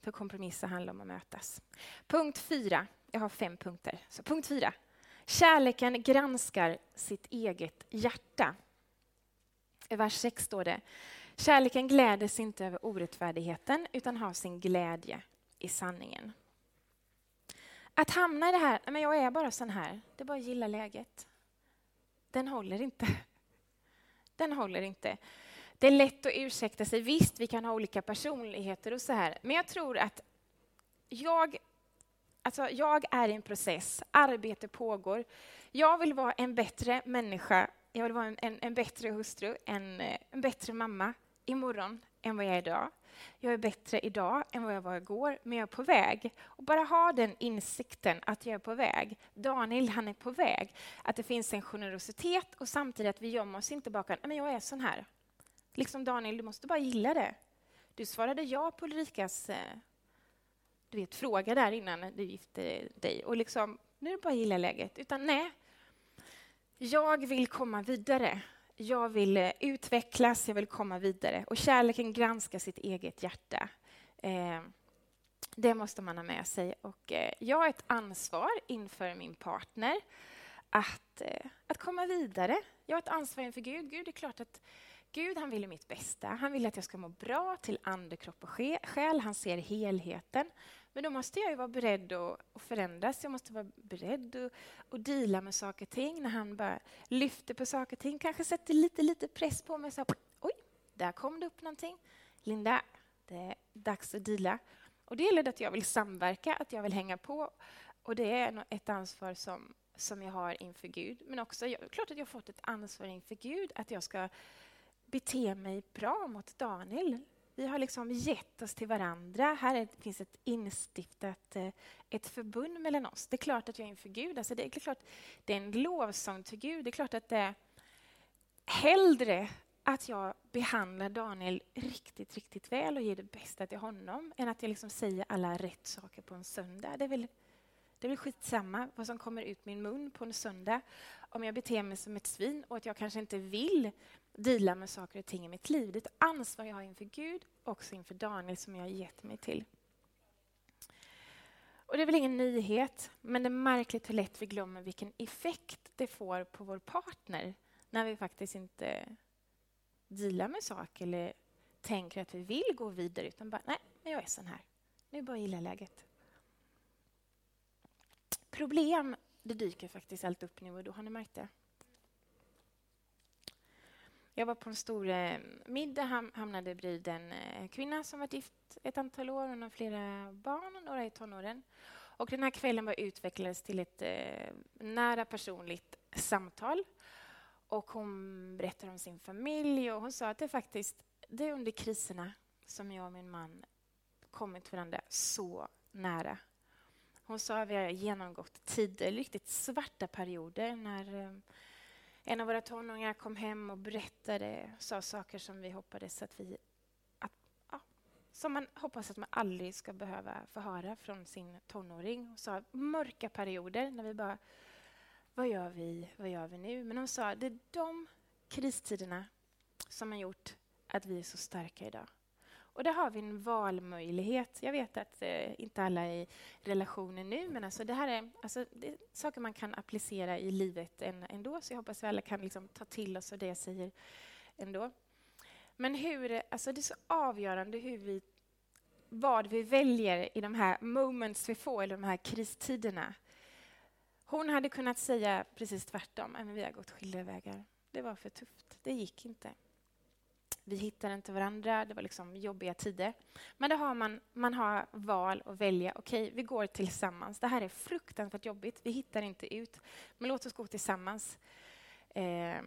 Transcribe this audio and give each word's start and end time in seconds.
För 0.00 0.12
kompromissa 0.12 0.66
handlar 0.66 0.92
om 0.92 1.00
att 1.00 1.06
mötas. 1.06 1.62
Punkt 2.06 2.38
fyra. 2.38 2.86
Jag 3.10 3.20
har 3.20 3.28
fem 3.28 3.56
punkter. 3.56 3.98
Så 4.08 4.22
punkt 4.22 4.46
fyra. 4.46 4.74
Kärleken 5.26 6.02
granskar 6.02 6.78
sitt 6.94 7.26
eget 7.30 7.84
hjärta. 7.90 8.54
I 9.88 9.96
vers 9.96 10.14
6 10.14 10.44
står 10.44 10.64
det 10.64 10.80
Kärleken 11.36 11.88
gläder 11.88 12.28
sig 12.28 12.42
inte 12.42 12.66
över 12.66 12.86
orättfärdigheten 12.86 13.86
utan 13.92 14.16
har 14.16 14.32
sin 14.32 14.60
glädje 14.60 15.22
i 15.58 15.68
sanningen. 15.68 16.32
Att 17.94 18.10
hamna 18.10 18.48
i 18.48 18.52
det 18.52 18.58
här, 18.58 18.80
men 18.86 19.02
jag 19.02 19.16
är 19.16 19.30
bara 19.30 19.50
sån 19.50 19.70
här, 19.70 20.00
det 20.16 20.22
är 20.22 20.24
bara 20.24 20.38
att 20.38 20.44
gilla 20.44 20.66
läget. 20.66 21.26
Den 22.30 22.48
håller 22.48 22.82
inte. 22.82 23.06
Den 24.36 24.52
håller 24.52 24.82
inte. 24.82 25.16
Det 25.78 25.86
är 25.86 25.90
lätt 25.90 26.26
att 26.26 26.32
ursäkta 26.34 26.84
sig. 26.84 27.00
Visst, 27.00 27.40
vi 27.40 27.46
kan 27.46 27.64
ha 27.64 27.72
olika 27.72 28.02
personligheter 28.02 28.92
och 28.92 29.00
så 29.00 29.12
här, 29.12 29.38
men 29.42 29.56
jag 29.56 29.66
tror 29.66 29.98
att 29.98 30.20
jag, 31.08 31.56
alltså 32.42 32.68
jag 32.70 33.04
är 33.10 33.28
i 33.28 33.32
en 33.32 33.42
process, 33.42 34.02
arbete 34.10 34.68
pågår. 34.68 35.24
Jag 35.72 35.98
vill 35.98 36.14
vara 36.14 36.32
en 36.32 36.54
bättre 36.54 37.02
människa, 37.04 37.70
jag 37.92 38.02
vill 38.02 38.12
vara 38.12 38.26
en, 38.26 38.36
en, 38.42 38.58
en 38.62 38.74
bättre 38.74 39.10
hustru, 39.10 39.56
en, 39.66 40.00
eh, 40.00 40.18
en 40.30 40.40
bättre 40.40 40.72
mamma 40.72 41.14
imorgon 41.44 42.00
än 42.22 42.36
vad 42.36 42.46
jag 42.46 42.54
är 42.54 42.58
idag. 42.58 42.90
Jag 43.38 43.52
är 43.52 43.56
bättre 43.56 43.98
idag 43.98 44.44
än 44.52 44.62
vad 44.62 44.74
jag 44.74 44.80
var 44.80 44.96
igår, 44.96 45.38
men 45.42 45.58
jag 45.58 45.62
är 45.62 45.76
på 45.76 45.82
väg. 45.82 46.34
Och 46.42 46.64
bara 46.64 46.84
ha 46.84 47.12
den 47.12 47.36
insikten 47.38 48.20
att 48.26 48.46
jag 48.46 48.54
är 48.54 48.58
på 48.58 48.74
väg. 48.74 49.18
Daniel, 49.34 49.88
han 49.88 50.08
är 50.08 50.14
på 50.14 50.30
väg. 50.30 50.74
Att 51.02 51.16
det 51.16 51.22
finns 51.22 51.52
en 51.52 51.62
generositet 51.62 52.54
och 52.58 52.68
samtidigt 52.68 53.10
att 53.10 53.22
vi 53.22 53.28
gömmer 53.28 53.58
oss 53.58 53.72
inte 53.72 53.90
bakom 53.90 54.16
men 54.22 54.36
jag 54.36 54.52
är 54.52 54.60
sån 54.60 54.80
här. 54.80 55.04
Liksom 55.74 56.04
Daniel, 56.04 56.36
du 56.36 56.42
måste 56.42 56.66
bara 56.66 56.78
gilla 56.78 57.14
det. 57.14 57.34
Du 57.94 58.06
svarade 58.06 58.42
ja 58.42 58.70
på 58.70 58.84
Ulrikas 58.84 59.48
eh, 59.50 59.76
du 60.92 60.98
vet, 60.98 61.14
fråga 61.14 61.54
där 61.54 61.72
innan 61.72 62.12
du 62.16 62.22
gifte 62.22 62.88
dig. 62.94 63.24
Och 63.24 63.36
liksom, 63.36 63.78
nu 63.98 64.10
är 64.10 64.16
det 64.16 64.22
bara 64.22 64.32
att 64.32 64.38
gilla 64.38 64.58
läget. 64.58 64.98
Utan 64.98 65.26
nej, 65.26 65.50
jag 66.78 67.26
vill 67.26 67.46
komma 67.46 67.82
vidare. 67.82 68.40
Jag 68.76 69.08
vill 69.08 69.36
eh, 69.36 69.52
utvecklas, 69.60 70.48
jag 70.48 70.54
vill 70.54 70.66
komma 70.66 70.98
vidare. 70.98 71.44
Och 71.46 71.56
kärleken 71.56 72.12
granskar 72.12 72.58
sitt 72.58 72.78
eget 72.78 73.22
hjärta. 73.22 73.68
Eh, 74.22 74.60
det 75.56 75.74
måste 75.74 76.02
man 76.02 76.16
ha 76.16 76.24
med 76.24 76.46
sig. 76.46 76.74
Och 76.80 77.12
eh, 77.12 77.32
jag 77.38 77.56
har 77.56 77.68
ett 77.68 77.84
ansvar 77.86 78.50
inför 78.66 79.14
min 79.14 79.34
partner 79.34 79.96
att, 80.70 81.20
eh, 81.20 81.46
att 81.66 81.78
komma 81.78 82.06
vidare. 82.06 82.56
Jag 82.86 82.96
har 82.96 83.02
ett 83.02 83.08
ansvar 83.08 83.44
inför 83.44 83.60
Gud. 83.60 83.90
Gud, 83.90 84.04
det 84.04 84.10
är 84.10 84.12
klart 84.12 84.40
att 84.40 84.60
Gud 85.12 85.38
han 85.38 85.50
vill 85.50 85.68
mitt 85.68 85.88
bästa. 85.88 86.28
Han 86.28 86.52
vill 86.52 86.66
att 86.66 86.76
jag 86.76 86.84
ska 86.84 86.98
må 86.98 87.08
bra 87.08 87.56
till 87.56 87.78
ande, 87.82 88.16
kropp 88.16 88.44
och 88.44 88.50
själ. 88.82 89.20
Han 89.20 89.34
ser 89.34 89.56
helheten. 89.58 90.50
Men 90.92 91.02
då 91.02 91.10
måste 91.10 91.40
jag 91.40 91.50
ju 91.50 91.56
vara 91.56 91.68
beredd 91.68 92.12
att, 92.12 92.40
att 92.52 92.62
förändras. 92.62 93.22
Jag 93.22 93.32
måste 93.32 93.52
vara 93.52 93.66
beredd 93.76 94.36
att, 94.36 94.52
att 94.94 95.04
deala 95.04 95.40
med 95.40 95.54
saker 95.54 95.86
och 95.86 95.90
ting. 95.90 96.22
När 96.22 96.30
han 96.30 96.56
bara 96.56 96.78
lyfter 97.08 97.54
på 97.54 97.66
saker 97.66 97.96
och 97.96 98.00
ting, 98.00 98.18
kanske 98.18 98.44
sätter 98.44 98.74
lite, 98.74 99.02
lite 99.02 99.28
press 99.28 99.62
på 99.62 99.78
mig. 99.78 99.90
Så, 99.90 100.04
Oj, 100.40 100.52
där 100.94 101.12
kom 101.12 101.40
det 101.40 101.46
upp 101.46 101.62
någonting. 101.62 101.98
Linda, 102.42 102.82
det 103.26 103.36
är 103.36 103.54
dags 103.72 104.14
att 104.14 104.24
deala. 104.24 104.58
Och 105.04 105.16
det 105.16 105.22
gäller 105.22 105.48
att 105.48 105.60
jag 105.60 105.70
vill 105.70 105.84
samverka, 105.84 106.54
att 106.54 106.72
jag 106.72 106.82
vill 106.82 106.92
hänga 106.92 107.16
på. 107.16 107.50
Och 108.02 108.14
det 108.14 108.32
är 108.32 108.64
ett 108.68 108.88
ansvar 108.88 109.34
som, 109.34 109.74
som 109.96 110.22
jag 110.22 110.32
har 110.32 110.62
inför 110.62 110.88
Gud. 110.88 111.18
Men 111.26 111.38
också, 111.38 111.66
jag, 111.66 111.90
klart 111.90 112.10
att 112.10 112.16
jag 112.16 112.24
har 112.24 112.30
fått 112.30 112.48
ett 112.48 112.60
ansvar 112.62 113.06
inför 113.06 113.34
Gud, 113.34 113.72
att 113.74 113.90
jag 113.90 114.02
ska 114.02 114.28
bete 115.06 115.54
mig 115.54 115.82
bra 115.92 116.26
mot 116.28 116.58
Daniel. 116.58 117.18
Vi 117.54 117.66
har 117.66 117.78
liksom 117.78 118.12
gett 118.12 118.62
oss 118.62 118.74
till 118.74 118.88
varandra. 118.88 119.54
Här 119.60 119.88
finns 119.98 120.20
ett 120.20 120.36
instiftat 120.44 121.56
eh, 121.56 121.68
ett 122.10 122.26
förbund 122.26 122.80
mellan 122.80 123.06
oss. 123.06 123.26
Det 123.26 123.34
är 123.34 123.38
klart 123.38 123.68
att 123.68 123.78
jag 123.78 123.86
är 123.86 123.90
inför 123.90 124.08
Gud. 124.08 124.38
Alltså 124.38 124.54
det 124.54 124.64
är 124.64 124.70
klart 124.80 124.98
det 125.44 125.52
är 125.52 125.56
en 125.56 125.72
lovsång 125.72 126.42
till 126.42 126.58
Gud. 126.58 126.84
Det 126.84 126.90
är 126.90 126.92
klart 126.92 127.14
att 127.14 127.28
det 127.28 127.36
är 127.36 127.54
hellre 128.64 129.48
att 129.82 130.08
jag 130.08 130.34
behandlar 130.52 131.08
Daniel 131.08 131.62
riktigt, 131.74 132.34
riktigt 132.34 132.72
väl 132.72 132.96
och 132.96 133.02
ger 133.02 133.16
det 133.16 133.32
bästa 133.32 133.66
till 133.66 133.78
honom 133.78 134.32
än 134.36 134.48
att 134.48 134.62
jag 134.62 134.68
liksom 134.68 134.90
säger 134.90 135.24
alla 135.28 135.56
rätt 135.56 135.86
saker 135.86 136.22
på 136.22 136.34
en 136.34 136.44
söndag. 136.44 136.96
Det 136.96 137.04
är 137.04 137.08
väl, 137.08 137.26
det 137.98 138.06
är 138.06 138.08
väl 138.08 138.16
skitsamma 138.16 138.88
vad 138.94 139.06
som 139.06 139.18
kommer 139.18 139.42
ut 139.42 139.64
min 139.64 139.82
mun 139.82 140.10
på 140.10 140.24
en 140.24 140.32
söndag 140.32 140.80
om 141.30 141.44
jag 141.44 141.54
beter 141.54 141.82
mig 141.82 141.96
som 141.96 142.16
ett 142.16 142.26
svin 142.26 142.64
och 142.68 142.76
att 142.76 142.86
jag 142.86 142.96
kanske 142.96 143.18
inte 143.18 143.38
vill 143.38 143.90
dela 144.32 144.74
med 144.74 144.90
saker 144.90 145.18
och 145.18 145.26
ting 145.26 145.44
i 145.44 145.48
mitt 145.48 145.70
liv. 145.70 145.92
Det 145.92 145.96
är 145.96 146.00
ett 146.00 146.16
ansvar 146.18 146.64
jag 146.64 146.74
har 146.74 146.82
inför 146.82 147.04
Gud, 147.04 147.44
också 147.64 147.94
inför 147.94 148.14
Daniel 148.14 148.56
som 148.56 148.74
jag 148.74 148.82
har 148.82 148.88
gett 148.88 149.22
mig 149.22 149.36
till. 149.36 149.64
Och 151.74 151.96
Det 151.96 152.02
är 152.02 152.06
väl 152.06 152.14
ingen 152.14 152.36
nyhet, 152.36 153.10
men 153.20 153.42
det 153.42 153.46
är 153.46 153.50
märkligt 153.50 154.08
hur 154.08 154.14
lätt 154.14 154.42
vi 154.42 154.46
glömmer 154.46 154.82
vilken 154.82 155.12
effekt 155.18 155.92
det 155.96 156.06
får 156.06 156.44
på 156.44 156.64
vår 156.64 156.78
partner 156.78 157.54
när 157.90 158.04
vi 158.04 158.16
faktiskt 158.16 158.54
inte 158.54 159.16
dealar 160.08 160.48
med 160.48 160.62
saker 160.62 161.04
eller 161.04 161.32
tänker 161.80 162.22
att 162.22 162.34
vi 162.34 162.42
vill 162.42 162.74
gå 162.74 162.88
vidare, 162.88 163.28
utan 163.28 163.50
bara 163.50 163.62
nej, 163.64 163.78
men 164.02 164.12
jag 164.12 164.22
är 164.22 164.26
sån 164.26 164.46
här. 164.46 164.60
Nu 165.10 165.18
är 165.18 165.22
bara 165.22 165.38
gilla 165.38 165.60
läget. 165.60 166.04
Problem, 168.50 169.16
det 169.42 169.54
dyker 169.54 169.88
faktiskt 169.88 170.24
allt 170.24 170.42
upp 170.42 170.60
nu 170.60 170.72
och 170.72 170.84
då. 170.84 170.92
Har 170.92 171.02
ni 171.02 171.10
märkt 171.10 171.34
det? 171.34 171.48
Jag 174.34 174.46
var 174.46 174.54
på 174.54 174.68
en 174.68 174.76
stor 174.76 175.08
eh, 175.08 175.38
middag, 175.66 176.02
ham 176.02 176.30
hamnade 176.34 176.74
bredvid 176.74 177.08
en 177.08 177.32
eh, 177.32 177.68
kvinna 177.68 178.04
som 178.04 178.20
varit 178.20 178.32
gift 178.32 178.78
ett 178.82 178.98
antal 178.98 179.30
år. 179.30 179.48
Hon 179.48 179.62
har 179.62 179.70
flera 179.70 180.32
barn, 180.32 180.76
och 180.76 180.82
några 180.82 181.06
i 181.06 181.10
tonåren. 181.10 181.62
Och 181.94 182.30
den 182.30 182.42
här 182.42 182.50
kvällen 182.50 182.84
var 182.84 183.00
utvecklades 183.00 183.62
till 183.62 183.78
ett 183.78 184.02
eh, 184.02 184.52
nära 184.72 185.24
personligt 185.24 185.96
samtal. 186.16 186.84
Och 187.68 187.90
hon 187.90 188.56
berättade 188.56 188.92
om 188.92 188.98
sin 188.98 189.18
familj 189.18 189.92
och 189.92 190.00
hon 190.00 190.12
sa 190.12 190.28
att 190.28 190.38
det 190.38 190.48
faktiskt 190.48 191.04
det 191.28 191.48
är 191.48 191.52
under 191.52 191.72
kriserna 191.72 192.32
som 192.66 192.92
jag 192.92 193.06
och 193.06 193.12
min 193.12 193.30
man 193.30 193.64
kommit 194.30 194.72
varandra 194.72 195.00
så 195.08 195.68
nära. 195.90 196.38
Hon 197.24 197.38
sa 197.38 197.60
att 197.60 197.68
vi 197.68 197.74
har 197.74 197.88
genomgått 197.88 198.64
tider, 198.64 199.12
riktigt 199.12 199.48
svarta 199.48 200.06
perioder 200.06 200.76
när 200.76 201.24
eh, 201.24 201.32
en 202.24 202.40
av 202.40 202.46
våra 202.46 202.60
tonåringar 202.60 203.14
kom 203.14 203.36
hem 203.36 203.70
och 203.70 203.78
berättade, 203.78 204.72
sa 204.78 205.02
saker 205.02 205.38
som 205.38 205.60
vi 205.60 205.70
hoppades 205.70 206.22
att 206.22 206.40
vi... 206.40 206.56
Att, 207.18 207.32
ja, 207.70 207.80
som 208.32 208.52
man 208.52 208.66
hoppas 208.74 209.10
att 209.10 209.16
man 209.16 209.28
aldrig 209.30 209.74
ska 209.74 209.92
behöva 209.92 210.46
få 210.46 210.60
höra 210.60 210.96
från 210.96 211.26
sin 211.26 211.60
tonåring. 211.66 212.26
Hon 212.26 212.38
sa 212.38 212.62
mörka 212.70 213.28
perioder 213.28 213.90
när 213.90 214.04
vi 214.04 214.14
bara... 214.14 214.38
Vad 215.34 215.48
gör 215.48 215.70
vi? 215.70 216.10
Vad 216.16 216.28
gör 216.28 216.48
vi 216.48 216.58
nu? 216.58 216.84
Men 216.84 216.96
hon 216.96 217.08
sa 217.08 217.34
det 217.34 217.46
är 217.46 217.58
de 217.70 218.06
kristiderna 218.48 219.24
som 219.88 220.12
har 220.12 220.18
gjort 220.18 220.56
att 220.86 221.06
vi 221.06 221.18
är 221.18 221.22
så 221.22 221.36
starka 221.36 221.86
idag. 221.86 222.08
Och 222.72 222.84
där 222.84 222.92
har 222.92 223.10
vi 223.10 223.18
en 223.18 223.42
valmöjlighet. 223.42 224.58
Jag 224.62 224.72
vet 224.72 224.96
att 224.96 225.22
eh, 225.22 225.60
inte 225.60 225.82
alla 225.82 226.00
är 226.00 226.22
i 226.22 226.26
relationer 226.62 227.24
nu, 227.24 227.48
men 227.48 227.64
alltså 227.64 227.84
det 227.84 227.94
här 227.94 228.08
är, 228.08 228.30
alltså, 228.42 228.64
det 228.70 228.88
är 228.88 228.96
saker 229.12 229.40
man 229.40 229.52
kan 229.52 229.74
applicera 229.74 230.38
i 230.38 230.50
livet 230.50 231.02
ändå, 231.02 231.60
så 231.60 231.72
jag 231.72 231.76
hoppas 231.76 232.02
vi 232.02 232.06
alla 232.06 232.20
kan 232.20 232.40
liksom 232.40 232.68
ta 232.68 232.84
till 232.84 233.16
oss 233.16 233.32
av 233.32 233.38
det 233.38 233.46
jag 233.46 233.56
säger 233.56 233.90
ändå. 234.56 234.90
Men 235.76 235.94
hur, 235.94 236.42
alltså 236.50 236.72
det 236.72 236.80
är 236.80 236.82
så 236.82 236.94
avgörande 237.06 237.78
hur 237.78 237.98
vi, 237.98 238.22
vad 239.08 239.46
vi 239.46 239.62
väljer 239.62 240.38
i 240.38 240.40
de 240.40 240.54
här 240.54 240.78
moments 240.80 241.48
vi 241.48 241.54
får, 241.54 241.82
eller 241.82 241.96
de 241.96 242.04
här 242.04 242.16
kristiderna. 242.16 243.14
Hon 244.24 244.48
hade 244.48 244.68
kunnat 244.68 244.98
säga 244.98 245.44
precis 245.54 245.84
tvärtom, 245.84 246.32
men 246.32 246.54
vi 246.54 246.62
har 246.62 246.70
gått 246.70 246.90
skilda 246.90 247.22
vägar. 247.22 247.64
Det 247.90 248.02
var 248.02 248.14
för 248.14 248.30
tufft, 248.30 248.78
det 248.82 248.92
gick 248.92 249.26
inte 249.26 249.50
vi 250.64 250.76
hittade 250.76 251.14
inte 251.14 251.32
varandra, 251.32 251.84
det 251.84 251.94
var 251.94 252.02
liksom 252.02 252.36
jobbiga 252.36 252.74
tider. 252.74 253.12
Men 253.56 253.70
då 253.70 253.76
har 253.76 253.94
man, 253.94 254.20
man 254.32 254.54
har 254.54 254.86
val 254.90 255.42
att 255.46 255.60
välja, 255.60 255.92
okej, 255.96 256.22
okay, 256.22 256.36
vi 256.36 256.42
går 256.42 256.66
tillsammans. 256.66 257.38
Det 257.38 257.46
här 257.46 257.62
är 257.62 257.68
fruktansvärt 257.68 258.46
jobbigt, 258.46 258.80
vi 258.82 258.90
hittar 258.90 259.22
inte 259.22 259.54
ut, 259.54 259.80
men 260.18 260.28
låt 260.28 260.46
oss 260.46 260.52
gå 260.52 260.66
tillsammans. 260.66 261.38
Eh, 262.14 262.62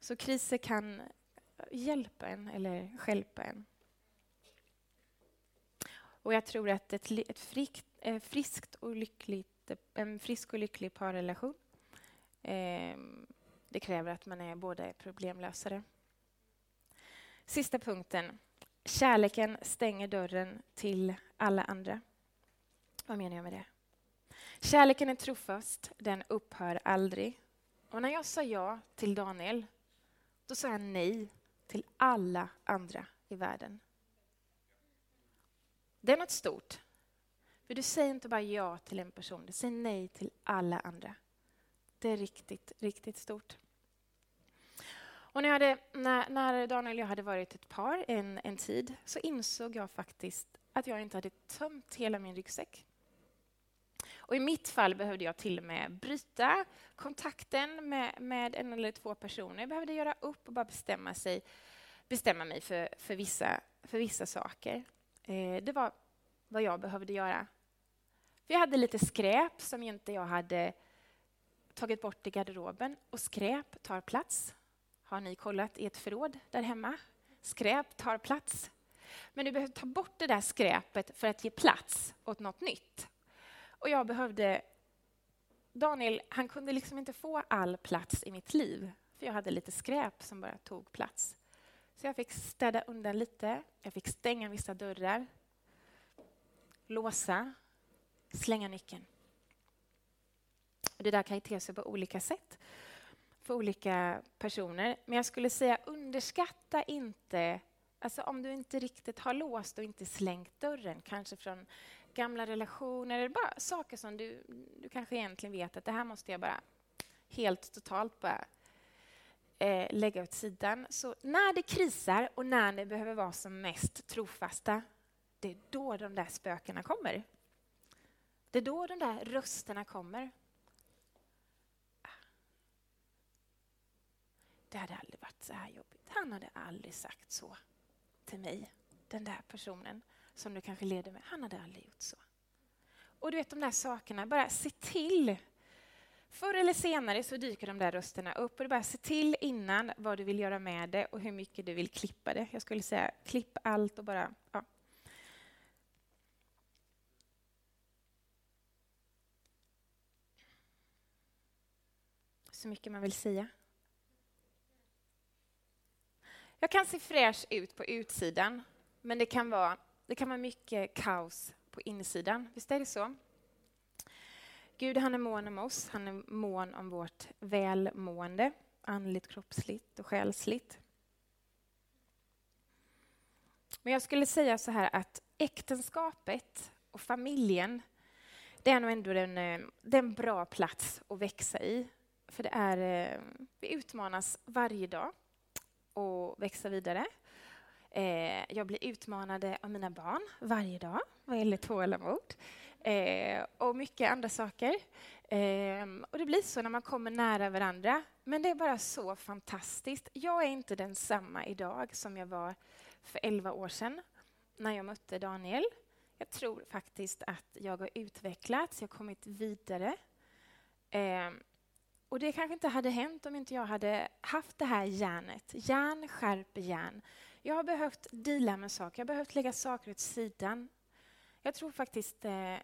så 0.00 0.16
kriser 0.16 0.58
kan 0.58 1.02
hjälpa 1.70 2.26
en 2.26 2.48
eller 2.48 2.98
skälpa 2.98 3.42
en. 3.42 3.66
Och 6.22 6.34
jag 6.34 6.46
tror 6.46 6.70
att 6.70 6.92
ett, 6.92 7.10
ett 7.10 7.38
frikt, 7.38 7.86
eh, 7.98 8.20
friskt 8.20 8.74
och 8.74 8.96
lyckligt, 8.96 9.70
en 9.94 10.18
frisk 10.18 10.52
och 10.52 10.58
lycklig 10.58 10.94
parrelation 10.94 11.54
eh, 12.42 12.96
det 13.68 13.80
kräver 13.80 14.12
att 14.12 14.26
man 14.26 14.40
är 14.40 14.54
både 14.54 14.92
problemlösare. 14.98 15.82
Sista 17.50 17.78
punkten. 17.78 18.38
Kärleken 18.84 19.56
stänger 19.62 20.08
dörren 20.08 20.62
till 20.74 21.14
alla 21.36 21.62
andra. 21.62 22.00
Vad 23.06 23.18
menar 23.18 23.36
jag 23.36 23.42
med 23.42 23.52
det? 23.52 23.64
Kärleken 24.60 25.08
är 25.08 25.14
trofast, 25.14 25.92
den 25.98 26.22
upphör 26.28 26.80
aldrig. 26.84 27.40
Och 27.88 28.02
när 28.02 28.08
jag 28.08 28.24
sa 28.24 28.42
ja 28.42 28.80
till 28.94 29.14
Daniel, 29.14 29.66
då 30.46 30.54
sa 30.54 30.68
jag 30.68 30.80
nej 30.80 31.28
till 31.66 31.84
alla 31.96 32.48
andra 32.64 33.06
i 33.28 33.34
världen. 33.34 33.80
Det 36.00 36.12
är 36.12 36.16
något 36.16 36.30
stort. 36.30 36.80
För 37.66 37.74
du 37.74 37.82
säger 37.82 38.10
inte 38.10 38.28
bara 38.28 38.42
ja 38.42 38.78
till 38.78 38.98
en 38.98 39.12
person, 39.12 39.46
du 39.46 39.52
säger 39.52 39.74
nej 39.74 40.08
till 40.08 40.30
alla 40.44 40.80
andra. 40.80 41.14
Det 41.98 42.08
är 42.08 42.16
riktigt, 42.16 42.72
riktigt 42.78 43.16
stort. 43.16 43.58
Och 45.32 45.42
när, 45.42 45.50
hade, 45.50 45.78
när, 45.92 46.28
när, 46.28 46.66
Daniel 46.66 46.96
och 46.96 47.00
jag 47.00 47.06
hade 47.06 47.22
varit 47.22 47.54
ett 47.54 47.68
par 47.68 48.04
en, 48.08 48.40
en 48.44 48.56
tid 48.56 48.94
så 49.04 49.18
insåg 49.18 49.76
jag 49.76 49.90
faktiskt 49.90 50.48
att 50.72 50.86
jag 50.86 51.02
inte 51.02 51.16
hade 51.16 51.30
tömt 51.30 51.94
hela 51.94 52.18
min 52.18 52.34
ryggsäck. 52.34 52.86
Och 54.30 54.36
I 54.36 54.40
mitt 54.40 54.68
fall 54.68 54.94
behövde 54.94 55.24
jag 55.24 55.36
till 55.36 55.58
och 55.58 55.64
med 55.64 55.92
bryta 55.92 56.64
kontakten 56.96 57.88
med, 57.88 58.20
med 58.20 58.54
en 58.54 58.72
eller 58.72 58.92
två 58.92 59.14
personer. 59.14 59.60
Jag 59.60 59.68
behövde 59.68 59.92
göra 59.92 60.14
upp 60.20 60.48
och 60.48 60.52
bara 60.52 60.64
bestämma, 60.64 61.14
sig, 61.14 61.42
bestämma 62.08 62.44
mig 62.44 62.60
för, 62.60 62.88
för, 62.98 63.16
vissa, 63.16 63.60
för 63.82 63.98
vissa 63.98 64.26
saker. 64.26 64.84
Eh, 65.22 65.62
det 65.62 65.72
var 65.72 65.92
vad 66.48 66.62
jag 66.62 66.80
behövde 66.80 67.12
göra. 67.12 67.46
För 68.46 68.54
jag 68.54 68.60
hade 68.60 68.76
lite 68.76 68.98
skräp 68.98 69.60
som 69.60 69.82
inte 69.82 70.12
jag 70.12 70.26
hade 70.26 70.72
tagit 71.74 72.00
bort 72.00 72.26
i 72.26 72.30
garderoben. 72.30 72.96
Och 73.10 73.20
skräp 73.20 73.82
tar 73.82 74.00
plats. 74.00 74.54
Har 75.10 75.20
ni 75.20 75.34
kollat 75.34 75.78
i 75.78 75.86
ett 75.86 75.96
förråd 75.96 76.38
där 76.50 76.62
hemma? 76.62 76.96
Skräp 77.40 77.96
tar 77.96 78.18
plats. 78.18 78.70
Men 79.34 79.44
du 79.44 79.52
behöver 79.52 79.72
ta 79.72 79.86
bort 79.86 80.18
det 80.18 80.26
där 80.26 80.40
skräpet 80.40 81.16
för 81.16 81.28
att 81.28 81.44
ge 81.44 81.50
plats 81.50 82.14
åt 82.24 82.38
något 82.38 82.60
nytt. 82.60 83.08
Och 83.68 83.88
jag 83.88 84.06
behövde... 84.06 84.62
Daniel, 85.72 86.20
han 86.28 86.48
kunde 86.48 86.72
liksom 86.72 86.98
inte 86.98 87.12
få 87.12 87.42
all 87.48 87.76
plats 87.76 88.24
i 88.24 88.32
mitt 88.32 88.54
liv, 88.54 88.90
för 89.18 89.26
jag 89.26 89.32
hade 89.32 89.50
lite 89.50 89.72
skräp 89.72 90.22
som 90.22 90.40
bara 90.40 90.58
tog 90.58 90.92
plats. 90.92 91.36
Så 91.96 92.06
jag 92.06 92.16
fick 92.16 92.32
städa 92.32 92.80
undan 92.80 93.18
lite, 93.18 93.62
jag 93.82 93.92
fick 93.92 94.08
stänga 94.08 94.48
vissa 94.48 94.74
dörrar, 94.74 95.26
låsa, 96.86 97.54
slänga 98.32 98.68
nyckeln. 98.68 99.06
Det 100.96 101.10
där 101.10 101.22
kan 101.22 101.36
ju 101.36 101.40
te 101.40 101.60
sig 101.60 101.74
på 101.74 101.82
olika 101.82 102.20
sätt 102.20 102.58
för 103.50 103.54
olika 103.54 104.22
personer. 104.38 104.96
Men 105.04 105.16
jag 105.16 105.26
skulle 105.26 105.50
säga 105.50 105.78
underskatta 105.86 106.82
inte 106.82 107.60
Alltså 107.98 108.22
om 108.22 108.42
du 108.42 108.52
inte 108.52 108.78
riktigt 108.78 109.18
har 109.18 109.34
låst 109.34 109.78
och 109.78 109.84
inte 109.84 110.06
slängt 110.06 110.60
dörren, 110.60 111.02
kanske 111.02 111.36
från 111.36 111.66
gamla 112.14 112.46
relationer, 112.46 113.18
eller 113.18 113.28
bara 113.28 113.54
saker 113.56 113.96
som 113.96 114.16
du, 114.16 114.44
du 114.76 114.88
kanske 114.88 115.16
egentligen 115.16 115.52
vet 115.52 115.76
att 115.76 115.84
det 115.84 115.92
här 115.92 116.04
måste 116.04 116.32
jag 116.32 116.40
bara 116.40 116.60
helt 117.28 117.72
totalt 117.72 118.20
bara 118.20 118.44
eh, 119.58 119.86
lägga 119.90 120.22
åt 120.22 120.32
sidan. 120.32 120.86
Så 120.90 121.14
när 121.20 121.54
det 121.54 121.62
krisar 121.62 122.28
och 122.34 122.46
när 122.46 122.72
ni 122.72 122.86
behöver 122.86 123.14
vara 123.14 123.32
som 123.32 123.60
mest 123.60 124.06
trofasta, 124.06 124.82
det 125.40 125.50
är 125.50 125.56
då 125.70 125.96
de 125.96 126.14
där 126.14 126.26
spökena 126.28 126.82
kommer. 126.82 127.22
Det 128.50 128.58
är 128.58 128.62
då 128.62 128.86
de 128.86 128.98
där 128.98 129.24
rösterna 129.24 129.84
kommer. 129.84 130.30
Det 134.70 134.78
hade 134.78 134.96
aldrig 134.96 135.20
varit 135.20 135.44
så 135.44 135.52
här 135.52 135.68
jobbigt. 135.68 136.08
Han 136.08 136.32
hade 136.32 136.50
aldrig 136.52 136.94
sagt 136.94 137.32
så 137.32 137.56
till 138.24 138.38
mig, 138.38 138.72
den 139.08 139.24
där 139.24 139.40
personen 139.48 140.02
som 140.34 140.54
du 140.54 140.60
kanske 140.60 140.84
leder 140.84 141.12
med. 141.12 141.22
Han 141.24 141.42
hade 141.42 141.62
aldrig 141.62 141.84
gjort 141.84 142.02
så. 142.02 142.16
Och 143.18 143.30
du 143.30 143.36
vet 143.36 143.50
de 143.50 143.60
där 143.60 143.70
sakerna, 143.70 144.26
bara 144.26 144.48
se 144.48 144.70
till. 144.70 145.36
Förr 146.28 146.54
eller 146.54 146.72
senare 146.72 147.22
så 147.22 147.36
dyker 147.36 147.66
de 147.66 147.78
där 147.78 147.92
rösterna 147.92 148.32
upp 148.32 148.60
och 148.60 148.64
du 148.64 148.68
bara 148.68 148.82
se 148.82 148.98
till 148.98 149.36
innan 149.40 149.92
vad 149.96 150.18
du 150.18 150.24
vill 150.24 150.38
göra 150.38 150.58
med 150.58 150.90
det 150.90 151.06
och 151.06 151.20
hur 151.20 151.32
mycket 151.32 151.66
du 151.66 151.74
vill 151.74 151.88
klippa 151.88 152.34
det. 152.34 152.48
Jag 152.50 152.62
skulle 152.62 152.82
säga 152.82 153.10
klipp 153.24 153.58
allt 153.64 153.98
och 153.98 154.04
bara 154.04 154.34
ja. 154.52 154.64
Så 162.50 162.68
mycket 162.68 162.92
man 162.92 163.02
vill 163.02 163.12
säga. 163.12 163.48
Jag 166.62 166.70
kan 166.70 166.86
se 166.86 166.98
fräsch 166.98 167.44
ut 167.50 167.76
på 167.76 167.84
utsidan, 167.84 168.62
men 169.00 169.18
det 169.18 169.26
kan 169.26 169.50
vara, 169.50 169.76
det 170.06 170.14
kan 170.14 170.28
vara 170.28 170.38
mycket 170.38 170.94
kaos 170.94 171.52
på 171.70 171.80
insidan. 171.80 172.48
Visst 172.54 172.70
är 172.70 172.78
det 172.78 172.86
så? 172.86 173.14
Gud 174.78 174.96
han 174.96 175.14
är 175.14 175.18
mån 175.18 175.48
om 175.48 175.58
oss, 175.58 175.88
han 175.88 176.08
är 176.08 176.12
mån 176.26 176.74
om 176.74 176.90
vårt 176.90 177.28
välmående, 177.38 178.52
andligt, 178.82 179.28
kroppsligt 179.28 179.98
och 179.98 180.06
själsligt. 180.06 180.78
Men 183.82 183.92
jag 183.92 184.02
skulle 184.02 184.26
säga 184.26 184.58
så 184.58 184.70
här 184.70 184.90
att 184.92 185.22
äktenskapet 185.38 186.72
och 186.90 187.00
familjen, 187.00 187.82
det 188.62 188.70
är 188.70 188.80
nog 188.80 188.90
ändå 188.90 189.10
en, 189.10 189.38
eh, 189.38 189.60
den 189.80 190.14
bra 190.14 190.44
plats 190.44 191.02
att 191.08 191.18
växa 191.18 191.58
i. 191.60 191.88
För 192.28 192.42
det 192.42 192.50
är, 192.52 193.12
eh, 193.14 193.20
vi 193.60 193.72
utmanas 193.72 194.38
varje 194.44 194.86
dag 194.86 195.12
och 195.92 196.42
växa 196.42 196.68
vidare. 196.68 197.06
Eh, 197.90 198.44
jag 198.48 198.66
blir 198.66 198.84
utmanad 198.84 199.56
av 199.60 199.70
mina 199.70 199.90
barn 199.90 200.28
varje 200.40 200.78
dag 200.78 201.00
vad 201.24 201.38
gäller 201.38 201.56
tålamod 201.56 202.34
eh, 202.80 203.44
och 203.58 203.76
mycket 203.76 204.12
andra 204.12 204.28
saker. 204.28 204.74
Eh, 205.28 205.86
och 206.10 206.18
det 206.18 206.26
blir 206.26 206.42
så 206.42 206.62
när 206.62 206.70
man 206.70 206.82
kommer 206.82 207.10
nära 207.10 207.50
varandra. 207.50 208.02
Men 208.24 208.42
det 208.42 208.48
är 208.48 208.54
bara 208.54 208.78
så 208.78 209.16
fantastiskt. 209.16 210.08
Jag 210.12 210.42
är 210.42 210.48
inte 210.48 210.76
densamma 210.76 211.46
idag 211.46 211.96
som 211.96 212.16
jag 212.16 212.26
var 212.26 212.54
för 213.02 213.20
elva 213.22 213.52
år 213.52 213.68
sedan 213.68 214.00
när 214.56 214.72
jag 214.72 214.84
mötte 214.84 215.18
Daniel. 215.18 215.64
Jag 216.18 216.30
tror 216.30 216.64
faktiskt 216.70 217.22
att 217.26 217.46
jag 217.52 217.76
har 217.76 217.90
utvecklats, 217.94 218.80
jag 218.80 218.88
har 218.88 218.96
kommit 218.96 219.26
vidare. 219.26 219.96
Eh, 220.90 221.30
och 222.10 222.18
det 222.18 222.32
kanske 222.32 222.54
inte 222.54 222.68
hade 222.68 222.90
hänt 222.90 223.26
om 223.26 223.36
inte 223.36 223.54
jag 223.54 223.64
hade 223.64 224.08
haft 224.20 224.58
det 224.58 224.64
här 224.64 224.84
järnet. 224.84 225.50
Järn 225.54 226.08
skärper 226.08 226.60
järn. 226.60 227.02
Jag 227.42 227.54
har 227.54 227.62
behövt 227.62 228.06
dela 228.10 228.56
med 228.56 228.72
saker, 228.72 229.00
jag 229.00 229.06
har 229.06 229.14
behövt 229.14 229.34
lägga 229.34 229.52
saker 229.52 229.90
åt 229.90 229.98
sidan. 229.98 230.68
Jag 231.42 231.54
tror 231.54 231.70
faktiskt 231.70 232.24
eh, 232.24 232.56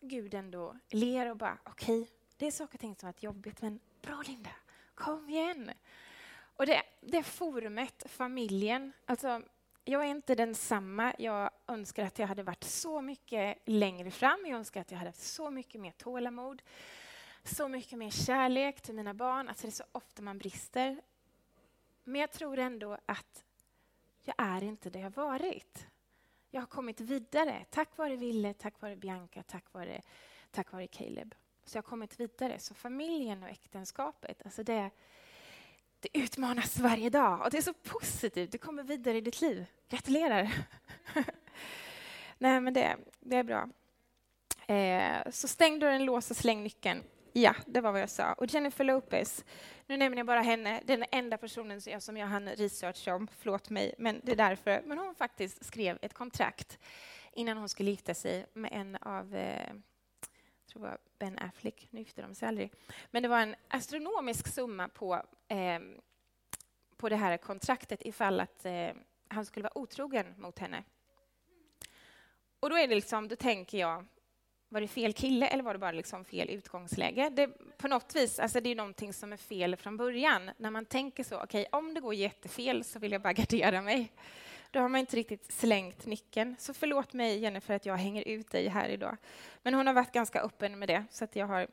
Gud 0.00 0.34
ändå 0.34 0.76
ler 0.90 1.30
och 1.30 1.36
bara, 1.36 1.58
okej, 1.64 2.00
okay, 2.00 2.14
det 2.36 2.46
är 2.46 2.50
saker 2.50 2.74
och 2.74 2.80
ting 2.80 2.94
som 2.96 3.06
har 3.06 3.12
varit 3.12 3.22
jobbigt, 3.22 3.62
men 3.62 3.80
bra 4.02 4.22
Linda, 4.26 4.50
kom 4.94 5.28
igen. 5.28 5.70
Och 6.56 6.66
det, 6.66 6.82
det 7.00 7.22
forumet, 7.22 8.04
familjen, 8.08 8.92
alltså 9.06 9.42
jag 9.84 10.04
är 10.04 10.08
inte 10.08 10.34
densamma. 10.34 11.14
Jag 11.18 11.50
önskar 11.66 12.04
att 12.04 12.18
jag 12.18 12.26
hade 12.26 12.42
varit 12.42 12.64
så 12.64 13.00
mycket 13.00 13.58
längre 13.64 14.10
fram. 14.10 14.46
Jag 14.46 14.58
önskar 14.58 14.80
att 14.80 14.90
jag 14.90 14.98
hade 14.98 15.08
haft 15.08 15.22
så 15.22 15.50
mycket 15.50 15.80
mer 15.80 15.92
tålamod 15.92 16.62
så 17.48 17.68
mycket 17.68 17.98
mer 17.98 18.10
kärlek 18.10 18.80
till 18.80 18.94
mina 18.94 19.14
barn. 19.14 19.48
Alltså 19.48 19.66
det 19.66 19.70
är 19.70 19.72
så 19.72 19.84
ofta 19.92 20.22
man 20.22 20.38
brister. 20.38 21.00
Men 22.04 22.20
jag 22.20 22.32
tror 22.32 22.58
ändå 22.58 22.98
att 23.06 23.44
jag 24.24 24.34
är 24.38 24.62
inte 24.62 24.90
det 24.90 24.98
jag 24.98 25.10
varit. 25.10 25.86
Jag 26.50 26.60
har 26.60 26.66
kommit 26.66 27.00
vidare 27.00 27.64
tack 27.70 27.96
vare 27.96 28.16
Ville, 28.16 28.54
tack 28.54 28.80
vare 28.80 28.96
Bianca, 28.96 29.42
tack 29.42 29.72
vare, 29.72 30.02
tack 30.50 30.72
vare 30.72 30.86
Caleb. 30.86 31.34
Så 31.64 31.76
jag 31.76 31.82
har 31.82 31.88
kommit 31.88 32.20
vidare. 32.20 32.58
Så 32.58 32.74
familjen 32.74 33.42
och 33.42 33.48
äktenskapet, 33.48 34.42
alltså 34.44 34.62
det, 34.62 34.90
det 36.00 36.18
utmanas 36.18 36.78
varje 36.78 37.10
dag. 37.10 37.40
Och 37.40 37.50
det 37.50 37.58
är 37.58 37.62
så 37.62 37.72
positivt. 37.72 38.52
Du 38.52 38.58
kommer 38.58 38.82
vidare 38.82 39.16
i 39.16 39.20
ditt 39.20 39.40
liv. 39.40 39.66
Gratulerar! 39.88 40.52
Nej, 42.38 42.60
men 42.60 42.74
det, 42.74 42.96
det 43.20 43.36
är 43.36 43.42
bra. 43.42 43.68
Eh, 44.74 45.30
så 45.30 45.48
stäng 45.48 45.78
dörren, 45.78 46.04
lås 46.04 46.30
och 46.30 46.36
släng 46.36 46.62
nyckeln. 46.62 47.02
Ja, 47.32 47.54
det 47.66 47.80
var 47.80 47.92
vad 47.92 48.00
jag 48.00 48.10
sa. 48.10 48.32
Och 48.32 48.46
Jennifer 48.46 48.84
Lopez, 48.84 49.44
nu 49.86 49.96
nämner 49.96 50.18
jag 50.18 50.26
bara 50.26 50.40
henne, 50.40 50.82
den 50.84 51.04
enda 51.10 51.38
personen 51.38 51.80
som 51.80 51.92
jag, 51.92 52.02
som 52.02 52.16
jag 52.16 52.26
hann 52.26 52.48
researcha 52.48 53.14
om, 53.14 53.28
förlåt 53.38 53.70
mig, 53.70 53.94
men 53.98 54.20
det 54.24 54.32
är 54.32 54.36
därför. 54.36 54.82
Men 54.84 54.98
hon 54.98 55.14
faktiskt 55.14 55.64
skrev 55.64 55.98
ett 56.02 56.14
kontrakt 56.14 56.78
innan 57.32 57.58
hon 57.58 57.68
skulle 57.68 57.90
gifta 57.90 58.14
sig 58.14 58.46
med 58.52 58.72
en 58.72 58.96
av 58.96 59.34
eh, 59.34 59.72
jag 60.68 60.72
tror 60.72 60.82
det 60.82 60.88
var 60.88 60.98
Ben 61.18 61.38
Affleck, 61.38 61.88
nu 61.90 62.00
gifte 62.00 62.22
de 62.22 62.34
sig 62.34 62.48
aldrig. 62.48 62.72
Men 63.10 63.22
det 63.22 63.28
var 63.28 63.40
en 63.40 63.54
astronomisk 63.68 64.48
summa 64.48 64.88
på, 64.88 65.22
eh, 65.48 65.80
på 66.96 67.08
det 67.08 67.16
här 67.16 67.36
kontraktet 67.36 68.02
ifall 68.02 68.40
att 68.40 68.64
eh, 68.64 68.90
han 69.28 69.44
skulle 69.44 69.62
vara 69.62 69.78
otrogen 69.78 70.34
mot 70.36 70.58
henne. 70.58 70.84
Och 72.60 72.70
då 72.70 72.76
är 72.76 72.88
det 72.88 72.94
liksom, 72.94 73.28
då 73.28 73.36
tänker 73.36 73.78
jag, 73.78 74.06
var 74.68 74.80
det 74.80 74.88
fel 74.88 75.12
kille 75.12 75.46
eller 75.46 75.62
var 75.62 75.72
det 75.72 75.78
bara 75.78 75.92
liksom 75.92 76.24
fel 76.24 76.50
utgångsläge? 76.50 77.30
Det, 77.30 77.48
på 77.78 77.88
något 77.88 78.16
vis, 78.16 78.38
alltså 78.38 78.60
det 78.60 78.70
är 78.70 78.74
någonting 78.74 79.12
som 79.12 79.32
är 79.32 79.36
fel 79.36 79.76
från 79.76 79.96
början. 79.96 80.50
När 80.56 80.70
man 80.70 80.84
tänker 80.84 81.24
så, 81.24 81.36
okej, 81.36 81.66
okay, 81.68 81.78
om 81.78 81.94
det 81.94 82.00
går 82.00 82.14
jättefel 82.14 82.84
så 82.84 82.98
vill 82.98 83.12
jag 83.12 83.22
bara 83.22 83.32
gardera 83.32 83.82
mig. 83.82 84.12
Då 84.70 84.80
har 84.80 84.88
man 84.88 85.00
inte 85.00 85.16
riktigt 85.16 85.52
slängt 85.52 86.06
nyckeln. 86.06 86.56
Så 86.58 86.74
förlåt 86.74 87.12
mig, 87.12 87.38
Jennifer, 87.38 87.74
att 87.74 87.86
jag 87.86 87.96
hänger 87.96 88.28
ut 88.28 88.50
dig 88.50 88.68
här 88.68 88.88
idag. 88.88 89.16
Men 89.62 89.74
hon 89.74 89.86
har 89.86 89.94
varit 89.94 90.12
ganska 90.12 90.40
öppen 90.40 90.78
med 90.78 90.88
det, 90.88 91.04
så 91.10 91.24
att 91.24 91.36
jag 91.36 91.46
har... 91.46 91.66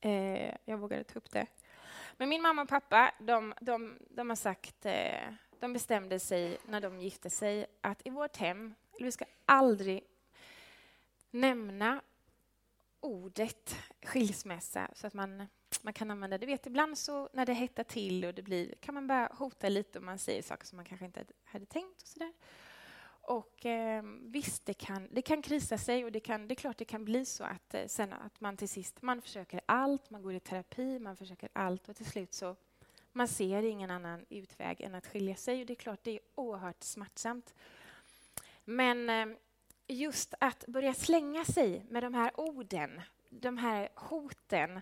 Eh, 0.00 0.54
jag 0.64 0.78
vågade 0.78 1.04
ta 1.04 1.18
upp 1.18 1.30
det. 1.30 1.46
Men 2.16 2.28
min 2.28 2.42
mamma 2.42 2.62
och 2.62 2.68
pappa, 2.68 3.14
de, 3.18 3.54
de, 3.60 3.98
de 4.10 4.28
har 4.28 4.36
sagt... 4.36 4.86
Eh, 4.86 5.32
de 5.60 5.72
bestämde 5.72 6.18
sig 6.18 6.58
när 6.66 6.80
de 6.80 7.00
gifte 7.00 7.30
sig 7.30 7.66
att 7.80 8.06
i 8.06 8.10
vårt 8.10 8.36
hem, 8.36 8.74
vi 8.98 9.12
ska 9.12 9.24
aldrig 9.46 10.02
nämna 11.30 12.02
ordet 13.00 13.76
skilsmässa 14.02 14.88
så 14.94 15.06
att 15.06 15.14
man, 15.14 15.46
man 15.82 15.92
kan 15.92 16.10
använda 16.10 16.38
det. 16.38 16.46
vet, 16.46 16.66
ibland 16.66 16.98
så 16.98 17.28
när 17.32 17.46
det 17.46 17.52
hettar 17.52 17.84
till 17.84 18.24
och 18.24 18.34
det 18.34 18.42
blir, 18.42 18.74
kan 18.80 18.94
man 18.94 19.06
bara 19.06 19.32
hota 19.32 19.68
lite 19.68 19.98
och 19.98 20.04
man 20.04 20.18
säger 20.18 20.42
saker 20.42 20.66
som 20.66 20.76
man 20.76 20.84
kanske 20.84 21.06
inte 21.06 21.24
hade 21.44 21.66
tänkt. 21.66 22.02
och 22.02 22.08
så 22.08 22.18
där. 22.18 22.32
Och 23.22 23.66
eh, 23.66 24.02
visst, 24.20 24.66
det 24.66 24.74
kan, 24.74 25.08
det 25.10 25.22
kan 25.22 25.42
krisa 25.42 25.78
sig 25.78 26.04
och 26.04 26.12
det, 26.12 26.20
kan, 26.20 26.48
det 26.48 26.52
är 26.52 26.56
klart 26.56 26.78
det 26.78 26.84
kan 26.84 27.04
bli 27.04 27.24
så 27.24 27.44
att, 27.44 27.74
eh, 27.74 27.86
sen 27.86 28.12
att 28.12 28.40
man 28.40 28.56
till 28.56 28.68
sist 28.68 29.02
man 29.02 29.22
försöker 29.22 29.60
allt, 29.66 30.10
man 30.10 30.22
går 30.22 30.34
i 30.34 30.40
terapi, 30.40 30.98
man 30.98 31.16
försöker 31.16 31.48
allt 31.52 31.88
och 31.88 31.96
till 31.96 32.06
slut 32.06 32.34
så 32.34 32.56
man 33.12 33.28
ser 33.28 33.62
ingen 33.62 33.90
annan 33.90 34.26
utväg 34.28 34.80
än 34.80 34.94
att 34.94 35.06
skilja 35.06 35.36
sig. 35.36 35.60
Och 35.60 35.66
det 35.66 35.72
är 35.72 35.74
klart, 35.74 36.00
det 36.02 36.10
är 36.10 36.20
oerhört 36.34 36.82
smärtsamt. 36.82 37.54
Men 38.64 39.10
eh, 39.10 39.36
just 39.92 40.34
att 40.40 40.64
börja 40.66 40.94
slänga 40.94 41.44
sig 41.44 41.86
med 41.88 42.02
de 42.02 42.14
här 42.14 42.40
orden, 42.40 43.00
de 43.28 43.58
här 43.58 43.88
hoten, 43.94 44.80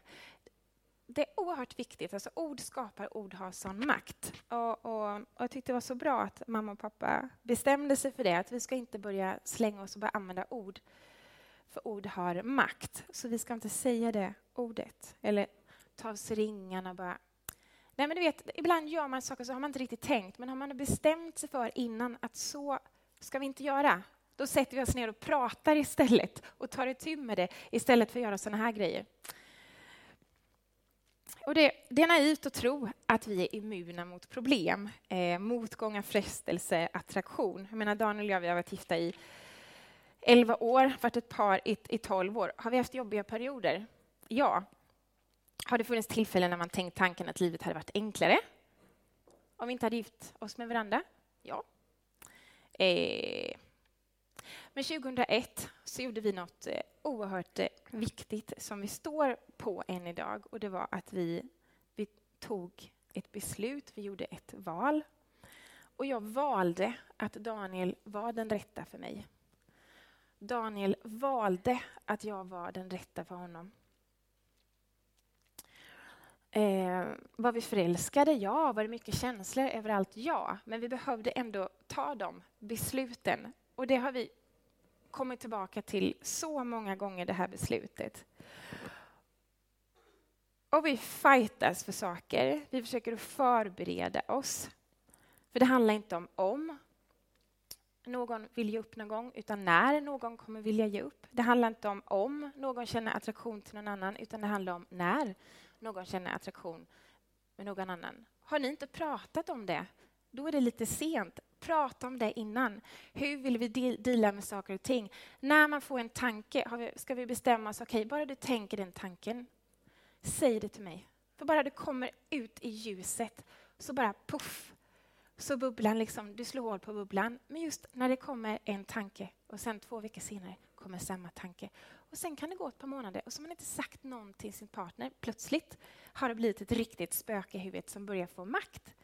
det 1.06 1.22
är 1.22 1.40
oerhört 1.40 1.78
viktigt. 1.78 2.14
Alltså, 2.14 2.30
ord 2.34 2.60
skapar, 2.60 3.16
ord 3.16 3.34
har 3.34 3.52
sån 3.52 3.86
makt. 3.86 4.32
Och, 4.48 4.84
och, 4.84 5.16
och, 5.16 5.22
jag 5.38 5.50
tyckte 5.50 5.72
det 5.72 5.74
var 5.74 5.80
så 5.80 5.94
bra 5.94 6.20
att 6.20 6.42
mamma 6.46 6.72
och 6.72 6.78
pappa 6.78 7.28
bestämde 7.42 7.96
sig 7.96 8.12
för 8.12 8.24
det, 8.24 8.34
att 8.34 8.52
vi 8.52 8.60
ska 8.60 8.74
inte 8.74 8.98
börja 8.98 9.38
slänga 9.44 9.82
oss 9.82 9.94
och 9.94 10.00
börja 10.00 10.10
använda 10.14 10.44
ord, 10.50 10.80
för 11.68 11.88
ord 11.88 12.06
har 12.06 12.42
makt. 12.42 13.04
Så 13.10 13.28
vi 13.28 13.38
ska 13.38 13.54
inte 13.54 13.68
säga 13.68 14.12
det 14.12 14.34
ordet, 14.54 15.16
eller 15.20 15.46
ta 15.96 16.10
av 16.10 16.14
sig 16.14 16.36
ringarna 16.36 16.90
och 16.90 16.96
bara... 16.96 17.18
Nej, 17.96 18.08
men 18.08 18.16
du 18.16 18.22
vet, 18.22 18.50
ibland 18.54 18.88
gör 18.88 19.08
man 19.08 19.22
saker 19.22 19.44
så 19.44 19.52
har 19.52 19.60
man 19.60 19.68
inte 19.68 19.78
riktigt 19.78 20.00
tänkt, 20.00 20.38
men 20.38 20.48
har 20.48 20.56
man 20.56 20.76
bestämt 20.76 21.38
sig 21.38 21.48
för 21.48 21.78
innan 21.78 22.18
att 22.20 22.36
så 22.36 22.78
ska 23.20 23.38
vi 23.38 23.46
inte 23.46 23.64
göra, 23.64 24.02
då 24.38 24.46
sätter 24.46 24.76
vi 24.76 24.82
oss 24.82 24.94
ner 24.94 25.08
och 25.08 25.20
pratar 25.20 25.76
istället 25.76 26.42
och 26.46 26.70
tar 26.70 26.86
itu 26.86 27.16
med 27.16 27.36
det 27.36 27.48
istället 27.70 28.10
för 28.10 28.20
att 28.20 28.24
göra 28.24 28.38
sådana 28.38 28.64
här 28.64 28.72
grejer. 28.72 29.04
Och 31.46 31.54
det, 31.54 31.72
det, 31.88 32.02
är 32.02 32.06
naivt 32.06 32.46
att 32.46 32.54
tro 32.54 32.88
att 33.06 33.26
vi 33.26 33.42
är 33.42 33.54
immuna 33.54 34.04
mot 34.04 34.28
problem, 34.28 34.90
eh, 35.08 35.38
motgångar, 35.38 36.02
frestelse, 36.02 36.88
attraktion. 36.92 37.66
Jag 37.70 37.78
menar, 37.78 37.94
Daniel 37.94 38.26
och 38.26 38.32
jag 38.32 38.40
vi 38.40 38.48
har 38.48 38.54
varit 38.54 38.72
gifta 38.72 38.98
i 38.98 39.14
11 40.20 40.56
år, 40.56 40.92
varit 41.00 41.16
ett 41.16 41.28
par 41.28 41.60
i, 41.64 41.76
i 41.88 41.98
12 41.98 42.38
år. 42.38 42.52
Har 42.56 42.70
vi 42.70 42.76
haft 42.76 42.94
jobbiga 42.94 43.24
perioder? 43.24 43.86
Ja. 44.28 44.64
Har 45.66 45.78
det 45.78 45.84
funnits 45.84 46.08
tillfällen 46.08 46.50
när 46.50 46.56
man 46.56 46.68
tänkt 46.68 46.96
tanken 46.96 47.28
att 47.28 47.40
livet 47.40 47.62
hade 47.62 47.74
varit 47.74 47.90
enklare 47.94 48.38
om 49.56 49.68
vi 49.68 49.72
inte 49.72 49.86
hade 49.86 49.96
gift 49.96 50.34
oss 50.38 50.58
med 50.58 50.68
varandra? 50.68 51.02
Ja. 51.42 51.62
Eh, 52.72 53.57
men 54.78 54.84
2001 54.84 55.70
så 55.84 56.02
gjorde 56.02 56.20
vi 56.20 56.32
något 56.32 56.66
eh, 56.66 56.80
oerhört 57.02 57.58
eh, 57.58 57.68
viktigt 57.90 58.52
som 58.58 58.80
vi 58.80 58.88
står 58.88 59.36
på 59.56 59.84
än 59.88 60.06
idag 60.06 60.46
och 60.50 60.60
det 60.60 60.68
var 60.68 60.88
att 60.90 61.12
vi, 61.12 61.42
vi 61.96 62.06
tog 62.38 62.92
ett 63.14 63.32
beslut, 63.32 63.92
vi 63.94 64.02
gjorde 64.02 64.24
ett 64.24 64.54
val. 64.56 65.04
Och 65.96 66.06
jag 66.06 66.22
valde 66.22 66.94
att 67.16 67.32
Daniel 67.32 67.96
var 68.04 68.32
den 68.32 68.50
rätta 68.50 68.84
för 68.84 68.98
mig. 68.98 69.26
Daniel 70.38 70.96
valde 71.02 71.82
att 72.04 72.24
jag 72.24 72.44
var 72.44 72.72
den 72.72 72.90
rätta 72.90 73.24
för 73.24 73.34
honom. 73.34 73.70
Eh, 76.50 77.06
var 77.36 77.52
vi 77.52 77.60
förälskade? 77.60 78.32
Ja. 78.32 78.72
Var 78.72 78.82
det 78.82 78.88
mycket 78.88 79.14
känslor 79.14 79.66
överallt? 79.66 80.16
Ja. 80.16 80.58
Men 80.64 80.80
vi 80.80 80.88
behövde 80.88 81.30
ändå 81.30 81.68
ta 81.86 82.14
de 82.14 82.42
besluten. 82.58 83.52
Och 83.74 83.86
det 83.86 83.96
har 83.96 84.12
vi 84.12 84.30
kommit 85.10 85.40
tillbaka 85.40 85.82
till 85.82 86.14
så 86.22 86.64
många 86.64 86.96
gånger, 86.96 87.26
det 87.26 87.32
här 87.32 87.48
beslutet. 87.48 88.24
Och 90.70 90.86
vi 90.86 90.96
fightas 90.96 91.84
för 91.84 91.92
saker. 91.92 92.66
Vi 92.70 92.82
försöker 92.82 93.12
att 93.12 93.20
förbereda 93.20 94.20
oss. 94.28 94.70
För 95.52 95.60
det 95.60 95.66
handlar 95.66 95.94
inte 95.94 96.16
om 96.16 96.28
om 96.34 96.78
någon 98.04 98.48
vill 98.54 98.70
ge 98.70 98.78
upp 98.78 98.96
någon 98.96 99.08
gång, 99.08 99.32
utan 99.34 99.64
när 99.64 100.00
någon 100.00 100.36
kommer 100.36 100.60
vilja 100.62 100.86
ge 100.86 101.02
upp. 101.02 101.26
Det 101.30 101.42
handlar 101.42 101.68
inte 101.68 101.88
om 101.88 102.02
om 102.06 102.50
någon 102.56 102.86
känner 102.86 103.16
attraktion 103.16 103.62
till 103.62 103.74
någon 103.74 103.88
annan, 103.88 104.16
utan 104.16 104.40
det 104.40 104.46
handlar 104.46 104.72
om 104.72 104.86
när 104.88 105.34
någon 105.78 106.04
känner 106.04 106.34
attraktion 106.34 106.86
med 107.56 107.66
någon 107.66 107.90
annan. 107.90 108.26
Har 108.40 108.58
ni 108.58 108.68
inte 108.68 108.86
pratat 108.86 109.48
om 109.48 109.66
det, 109.66 109.86
då 110.30 110.46
är 110.46 110.52
det 110.52 110.60
lite 110.60 110.86
sent. 110.86 111.40
Prata 111.60 112.06
om 112.06 112.18
det 112.18 112.38
innan. 112.38 112.80
Hur 113.12 113.36
vill 113.36 113.58
vi 113.58 113.68
dela 113.96 114.32
med 114.32 114.44
saker 114.44 114.74
och 114.74 114.82
ting? 114.82 115.12
När 115.40 115.68
man 115.68 115.80
får 115.80 115.98
en 115.98 116.08
tanke 116.08 116.92
ska 116.96 117.14
vi 117.14 117.26
bestämma 117.26 117.70
oss, 117.70 117.80
okej, 117.80 117.98
okay, 117.98 118.08
bara 118.08 118.26
du 118.26 118.34
tänker 118.34 118.76
den 118.76 118.92
tanken, 118.92 119.46
säg 120.22 120.60
det 120.60 120.68
till 120.68 120.82
mig. 120.82 121.08
För 121.36 121.44
bara 121.44 121.62
du 121.62 121.70
kommer 121.70 122.10
ut 122.30 122.58
i 122.60 122.68
ljuset, 122.68 123.44
så 123.78 123.92
bara 123.92 124.14
puff, 124.26 124.74
så 125.36 125.56
bubblan 125.56 125.98
liksom, 125.98 126.36
du 126.36 126.44
slår 126.44 126.70
hål 126.70 126.78
på 126.78 126.92
bubblan. 126.92 127.38
Men 127.46 127.62
just 127.62 127.86
när 127.92 128.08
det 128.08 128.16
kommer 128.16 128.58
en 128.64 128.84
tanke 128.84 129.28
och 129.46 129.60
sen 129.60 129.80
två 129.80 130.00
veckor 130.00 130.20
senare 130.20 130.56
kommer 130.74 130.98
samma 130.98 131.28
tanke. 131.28 131.70
Och 132.10 132.18
sen 132.18 132.36
kan 132.36 132.50
det 132.50 132.56
gå 132.56 132.68
ett 132.68 132.78
par 132.78 132.88
månader 132.88 133.22
och 133.26 133.32
så 133.32 133.38
har 133.38 133.42
man 133.42 133.50
inte 133.50 133.64
sagt 133.64 134.04
någonting 134.04 134.34
till 134.34 134.52
sin 134.52 134.68
partner. 134.68 135.10
Plötsligt 135.20 135.78
har 136.12 136.28
det 136.28 136.34
blivit 136.34 136.60
ett 136.60 136.72
riktigt 136.72 137.14
spöke 137.14 137.58
i 137.58 137.60
huvudet 137.60 137.90
som 137.90 138.06
börjar 138.06 138.26
få 138.26 138.44
makt. 138.44 138.94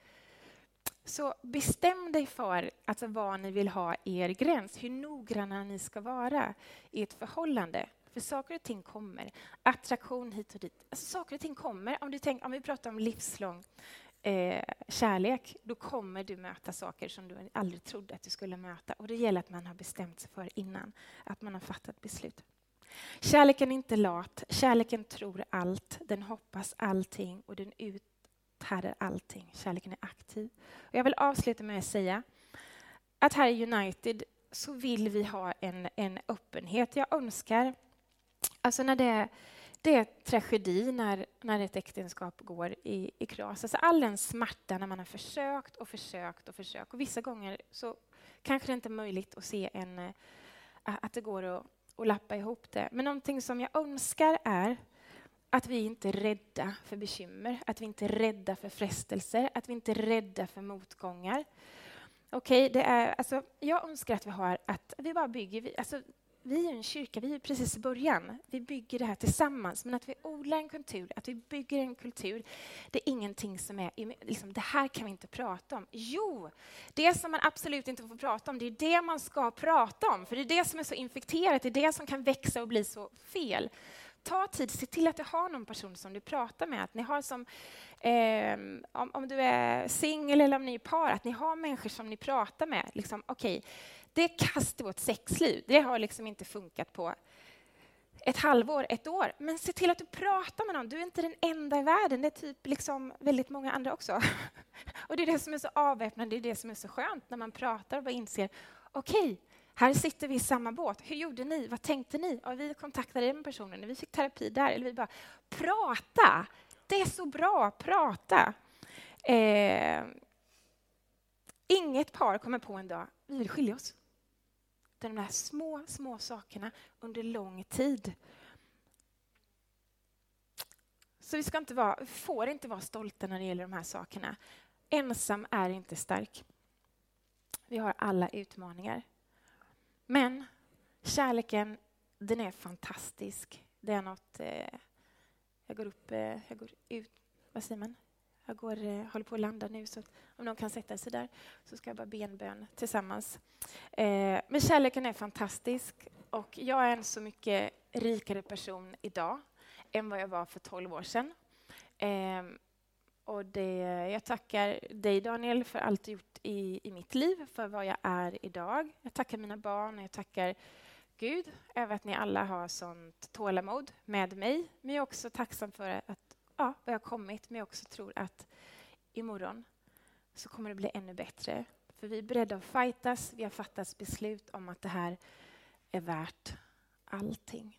Så 1.05 1.35
bestäm 1.43 2.13
dig 2.13 2.27
för 2.27 2.71
alltså, 2.85 3.07
vad 3.07 3.41
ni 3.41 3.51
vill 3.51 3.69
ha 3.69 3.95
i 4.05 4.19
er 4.19 4.29
gräns, 4.29 4.77
hur 4.77 4.91
noggranna 4.91 5.65
ni 5.65 5.79
ska 5.79 6.01
vara 6.01 6.55
i 6.91 7.03
ett 7.03 7.15
förhållande. 7.15 7.89
För 8.13 8.21
saker 8.21 8.55
och 8.55 8.63
ting 8.63 8.83
kommer. 8.83 9.31
Attraktion 9.63 10.33
hit 10.33 10.55
och 10.55 10.61
dit. 10.61 10.85
Alltså, 10.91 11.07
saker 11.07 11.35
och 11.35 11.41
ting 11.41 11.55
kommer. 11.55 11.99
Om, 12.01 12.11
du 12.11 12.19
tänk, 12.19 12.45
om 12.45 12.53
vi 12.53 12.61
pratar 12.61 12.91
om 12.91 12.99
livslång 12.99 13.65
eh, 14.23 14.65
kärlek, 14.89 15.57
då 15.63 15.75
kommer 15.75 16.25
du 16.25 16.37
möta 16.37 16.73
saker 16.73 17.09
som 17.09 17.29
du 17.29 17.51
aldrig 17.53 17.85
trodde 17.85 18.15
att 18.15 18.23
du 18.23 18.31
skulle 18.31 18.57
möta. 18.57 18.93
Och 18.93 19.09
Det 19.09 19.17
gäller 19.17 19.41
att 19.41 19.51
man 19.51 19.67
har 19.67 19.75
bestämt 19.75 20.21
sig 20.21 20.31
för 20.31 20.49
innan, 20.59 20.93
att 21.25 21.43
man 21.43 21.55
har 21.55 21.61
fattat 21.61 22.01
beslut. 22.01 22.45
Kärleken 23.21 23.71
är 23.71 23.75
inte 23.75 23.97
lat, 23.97 24.45
kärleken 24.49 25.05
tror 25.05 25.45
allt, 25.51 25.99
den 26.01 26.23
hoppas 26.23 26.75
allting 26.79 27.43
och 27.47 27.57
den 27.57 27.73
ut 27.79 28.03
här 28.65 28.85
är 28.85 28.95
allting. 28.99 29.51
Kärleken 29.53 29.93
är 29.93 29.99
aktiv. 30.01 30.49
Och 30.75 30.95
jag 30.95 31.05
vill 31.05 31.15
avsluta 31.15 31.63
med 31.63 31.79
att 31.79 31.85
säga 31.85 32.23
att 33.19 33.33
här 33.33 33.49
i 33.49 33.63
United 33.63 34.23
så 34.53 34.73
vill 34.73 35.09
vi 35.09 35.23
ha 35.23 35.53
en, 35.53 35.89
en 35.97 36.19
öppenhet. 36.29 36.97
Jag 36.97 37.07
önskar, 37.11 37.75
alltså 38.61 38.83
när 38.83 38.97
det, 38.97 39.29
det 39.81 39.95
är 39.95 40.05
tragedi 40.05 40.93
när, 40.93 41.27
när 41.41 41.61
ett 41.61 41.77
äktenskap 41.77 42.41
går 42.41 42.75
i, 42.85 43.11
i 43.19 43.27
kras. 43.27 43.65
Alltså 43.65 43.77
all 43.77 44.01
den 44.01 44.19
smärta 44.19 44.79
när 44.79 44.87
man 44.87 44.99
har 44.99 45.07
försökt 45.07 45.77
och 45.77 45.89
försökt 45.89 46.49
och 46.49 46.55
försökt. 46.55 46.95
Och 46.95 47.01
vissa 47.01 47.21
gånger 47.21 47.59
så 47.71 47.97
kanske 48.43 48.69
det 48.69 48.75
inte 48.75 48.89
är 48.89 48.91
möjligt 48.91 49.35
att 49.35 49.45
se 49.45 49.71
en, 49.73 49.99
eh, 49.99 50.11
att 50.83 51.13
det 51.13 51.21
går 51.21 51.43
att, 51.43 51.67
att 51.97 52.07
lappa 52.07 52.37
ihop 52.37 52.71
det. 52.71 52.89
Men 52.93 53.05
någonting 53.05 53.43
som 53.43 53.61
jag 53.61 53.71
önskar 53.75 54.39
är 54.45 54.77
att 55.55 55.67
vi 55.67 55.79
inte 55.79 56.09
är 56.09 56.13
rädda 56.13 56.75
för 56.85 56.97
bekymmer, 56.97 57.59
att 57.67 57.81
vi 57.81 57.85
inte 57.85 58.05
är 58.05 58.09
rädda 58.09 58.57
för 58.57 58.69
frestelser, 58.69 59.51
att 59.55 59.69
vi 59.69 59.73
inte 59.73 59.93
är 59.93 59.95
rädda 59.95 60.47
för 60.47 60.61
motgångar. 60.61 61.45
Okej, 62.31 62.67
okay, 62.67 62.69
det 62.69 62.83
är, 62.83 63.15
alltså, 63.19 63.43
jag 63.61 63.89
önskar 63.89 64.15
att 64.15 64.27
vi 64.27 64.31
har 64.31 64.59
att 64.67 64.95
vi 64.99 65.15
bara 65.15 65.29
bygger, 65.29 65.75
alltså, 65.79 66.03
vi 66.43 66.67
är 66.67 66.73
en 66.73 66.83
kyrka, 66.83 67.21
vi 67.21 67.35
är 67.35 67.39
precis 67.39 67.77
i 67.77 67.81
början. 67.81 68.39
Vi 68.47 68.61
bygger 68.61 68.99
det 68.99 69.05
här 69.05 69.15
tillsammans. 69.15 69.85
Men 69.85 69.95
att 69.95 70.09
vi 70.09 70.15
odlar 70.23 70.59
en 70.59 70.69
kultur, 70.69 71.13
att 71.17 71.29
vi 71.29 71.35
bygger 71.35 71.79
en 71.79 71.95
kultur, 71.95 72.43
det 72.91 72.99
är 72.99 73.13
ingenting 73.13 73.59
som 73.59 73.79
är... 73.79 73.91
Liksom, 74.25 74.53
det 74.53 74.61
här 74.61 74.89
kan 74.89 75.05
vi 75.05 75.11
inte 75.11 75.27
prata 75.27 75.77
om. 75.77 75.87
Jo, 75.91 76.51
det 76.95 77.15
som 77.15 77.31
man 77.31 77.41
absolut 77.43 77.89
inte 77.89 78.09
får 78.09 78.17
prata 78.17 78.51
om, 78.51 78.59
det 78.59 78.67
är 78.67 78.71
det 78.71 79.03
man 79.03 79.21
ska 79.21 79.51
prata 79.51 80.07
om. 80.07 80.27
För 80.27 80.37
det 80.37 80.43
är 80.43 80.59
det 80.59 80.65
som 80.65 80.79
är 80.79 80.85
så 80.85 80.95
infekterat, 80.95 81.63
det 81.63 81.69
är 81.69 81.87
det 81.87 81.93
som 81.93 82.07
kan 82.07 82.23
växa 82.23 82.63
och 82.63 82.69
bli 82.69 82.85
så 82.85 83.11
fel 83.25 83.71
ta 84.25 84.47
tid, 84.47 84.71
se 84.71 84.87
till 84.87 85.07
att 85.07 85.17
du 85.17 85.25
har 85.27 85.49
någon 85.49 85.65
person 85.65 85.97
som 85.97 86.13
du 86.13 86.21
pratar 86.21 86.67
med. 86.67 86.85
Att 86.85 86.95
ni 86.95 87.03
har 87.03 87.23
som, 87.23 87.47
eh, 88.01 88.59
om, 88.93 89.11
om, 89.15 89.29
du 89.29 89.35
är 89.41 89.89
singel 89.89 90.41
eller 90.41 90.57
om 90.57 90.65
ni 90.65 90.75
är 90.75 90.79
par, 90.79 91.11
att 91.11 91.25
ni 91.25 91.31
har 91.31 91.57
människor 91.57 91.91
som 91.91 92.11
ni 92.11 92.17
pratar 92.17 92.67
med. 92.67 92.91
Liksom, 92.95 93.23
okay, 93.29 93.61
det 94.13 94.25
är 94.25 94.81
i 94.81 94.83
vårt 94.83 94.99
sexliv. 94.99 95.65
Det 95.67 95.81
har 95.81 95.99
liksom 95.99 96.27
inte 96.27 96.45
funkat 96.45 96.93
på 96.93 97.15
ett 98.27 98.37
halvår, 98.37 98.87
ett 98.89 99.07
år. 99.07 99.33
Men 99.39 99.59
se 99.59 99.73
till 99.73 99.91
att 99.91 99.99
du 99.99 100.07
pratar 100.07 100.67
med 100.67 100.75
någon. 100.75 100.89
Du 100.89 100.99
är 100.99 101.03
inte 101.03 101.23
den 101.23 101.35
enda 101.41 101.79
i 101.79 101.83
världen. 101.83 102.23
Det 102.23 102.29
är 102.29 102.41
typ 102.41 102.67
liksom 102.67 103.13
väldigt 103.21 103.49
många 103.49 103.73
andra 103.73 103.93
också. 103.93 104.13
Och 105.09 105.17
Det 105.17 105.23
är 105.23 105.27
det 105.27 105.39
som 105.39 105.55
är 105.55 105.59
så 105.59 105.69
avväpnande, 105.75 106.37
det 106.37 106.49
är 106.49 106.51
det 106.51 106.57
som 106.57 106.71
är 106.71 106.75
så 106.75 106.89
skönt 106.89 107.31
när 107.31 107.37
man 107.37 107.51
pratar 107.51 107.97
och 107.97 108.05
bara 108.05 108.11
inser 108.11 108.49
okej, 108.93 109.21
okay, 109.21 109.37
här 109.75 109.95
sitter 109.95 110.29
vi 110.29 110.35
i 110.35 110.41
samma 110.41 110.73
båt. 110.73 111.01
Hur 111.03 111.17
gjorde 111.17 111.45
ni? 111.45 111.69
Vad 111.69 111.83
tänkte 111.83 112.19
ni? 112.19 112.41
Ja, 112.43 112.55
vi 112.55 112.75
kontaktade 112.75 113.27
den 113.27 113.45
personen, 113.45 113.89
vi 113.89 113.95
fick 113.95 114.11
terapi 114.11 114.51
där. 114.51 114.71
Eller 114.71 114.85
vi 114.85 114.93
bara, 114.93 115.09
prata! 115.49 116.47
Det 116.87 117.01
är 117.01 117.07
så 117.07 117.27
bra, 117.27 117.71
prata! 117.71 118.55
Eh, 119.25 120.05
inget 121.67 122.13
par 122.13 122.39
kommer 122.39 122.59
på 122.59 122.75
en 122.75 122.89
dag, 122.89 123.07
vi 123.27 123.39
vill 123.39 123.49
skilja 123.49 123.75
oss. 123.75 123.95
Det 124.99 125.07
är 125.07 125.11
de 125.11 125.23
där 125.23 125.29
små, 125.29 125.85
små 125.87 126.19
sakerna 126.19 126.71
under 127.01 127.23
lång 127.23 127.65
tid. 127.65 128.15
Så 131.21 131.37
vi 131.37 131.43
ska 131.43 131.59
inte 131.59 131.75
vara, 131.75 132.07
får 132.07 132.49
inte 132.49 132.69
vara 132.69 132.81
stolta 132.81 133.27
när 133.27 133.39
det 133.39 133.45
gäller 133.45 133.63
de 133.63 133.73
här 133.73 133.83
sakerna. 133.83 134.37
Ensam 134.91 135.47
är 135.51 135.71
inte 135.71 135.97
stark. 135.97 136.45
Vi 137.67 137.79
har 137.79 137.95
alla 137.99 138.29
utmaningar. 138.29 139.03
Men 140.07 140.45
kärleken, 141.03 141.79
den 142.19 142.41
är 142.41 142.51
fantastisk. 142.51 143.65
Det 143.81 143.93
är 143.93 144.03
något... 144.03 144.41
Eh, 144.41 144.79
jag 145.67 145.77
går 145.77 145.87
upp, 145.87 146.11
eh, 146.11 146.39
jag 146.49 146.59
går 146.59 146.71
ut, 146.89 147.11
vad 147.53 147.65
säger 147.65 147.79
man? 147.79 147.95
Jag 148.47 148.57
går, 148.57 148.85
eh, 148.85 149.05
håller 149.07 149.25
på 149.25 149.35
att 149.35 149.41
landa 149.41 149.69
nu, 149.69 149.87
så 149.87 150.03
om 150.37 150.45
någon 150.45 150.57
kan 150.57 150.71
sätta 150.71 150.99
sig 150.99 151.13
där 151.13 151.29
så 151.65 151.77
ska 151.77 151.91
jag 151.91 151.97
bara 151.97 152.07
be 152.07 152.17
en 152.17 152.37
bön 152.37 152.67
tillsammans. 152.75 153.39
Eh, 153.93 154.41
men 154.49 154.61
kärleken 154.61 155.07
är 155.07 155.13
fantastisk 155.13 156.09
och 156.31 156.59
jag 156.59 156.85
är 156.85 156.97
en 156.97 157.05
så 157.05 157.21
mycket 157.21 157.71
rikare 157.93 158.43
person 158.43 158.97
idag 159.03 159.41
än 159.93 160.09
vad 160.09 160.21
jag 160.21 160.29
var 160.29 160.45
för 160.45 160.61
12 160.61 160.95
år 160.95 161.03
sedan. 161.03 161.35
Ehm, 161.99 162.59
och 163.25 163.47
det, 163.47 163.79
jag 164.13 164.25
tackar 164.25 164.79
dig, 164.91 165.21
Daniel, 165.21 165.65
för 165.65 165.79
allt 165.79 166.05
du 166.05 166.13
gjort 166.13 166.39
i, 166.43 166.81
i 166.89 166.91
mitt 166.91 167.15
liv, 167.15 167.47
för 167.53 167.69
vad 167.69 167.87
jag 167.87 167.97
är 168.03 168.45
idag. 168.45 168.93
Jag 169.03 169.15
tackar 169.15 169.39
mina 169.39 169.57
barn 169.57 169.99
och 169.99 170.05
jag 170.05 170.13
tackar 170.13 170.55
Gud 171.17 171.53
över 171.75 171.95
att 171.95 172.05
ni 172.05 172.15
alla 172.15 172.45
har 172.45 172.69
sånt 172.69 173.33
tålamod 173.33 173.93
med 174.05 174.37
mig. 174.37 174.69
Men 174.81 174.95
jag 174.95 175.01
är 175.01 175.03
också 175.03 175.31
tacksam 175.31 175.73
för 175.73 176.03
att 176.07 176.37
ja, 176.57 176.75
vad 176.85 176.95
jag 176.95 177.01
har 177.01 177.05
kommit, 177.05 177.51
men 177.51 177.59
jag 177.59 177.69
också 177.69 177.85
tror 177.85 178.13
att 178.17 178.47
imorgon 179.13 179.65
så 180.35 180.49
kommer 180.49 180.69
det 180.69 180.75
bli 180.75 180.91
ännu 180.95 181.15
bättre. 181.15 181.65
För 181.97 182.09
vi 182.09 182.19
är 182.19 182.23
beredda 182.23 182.57
att 182.57 182.65
fightas, 182.65 183.33
vi 183.37 183.43
har 183.43 183.51
fattat 183.51 183.99
beslut 183.99 184.51
om 184.51 184.69
att 184.69 184.83
det 184.83 184.89
här 184.89 185.17
är 185.93 186.01
värt 186.01 186.57
allting. 187.05 187.79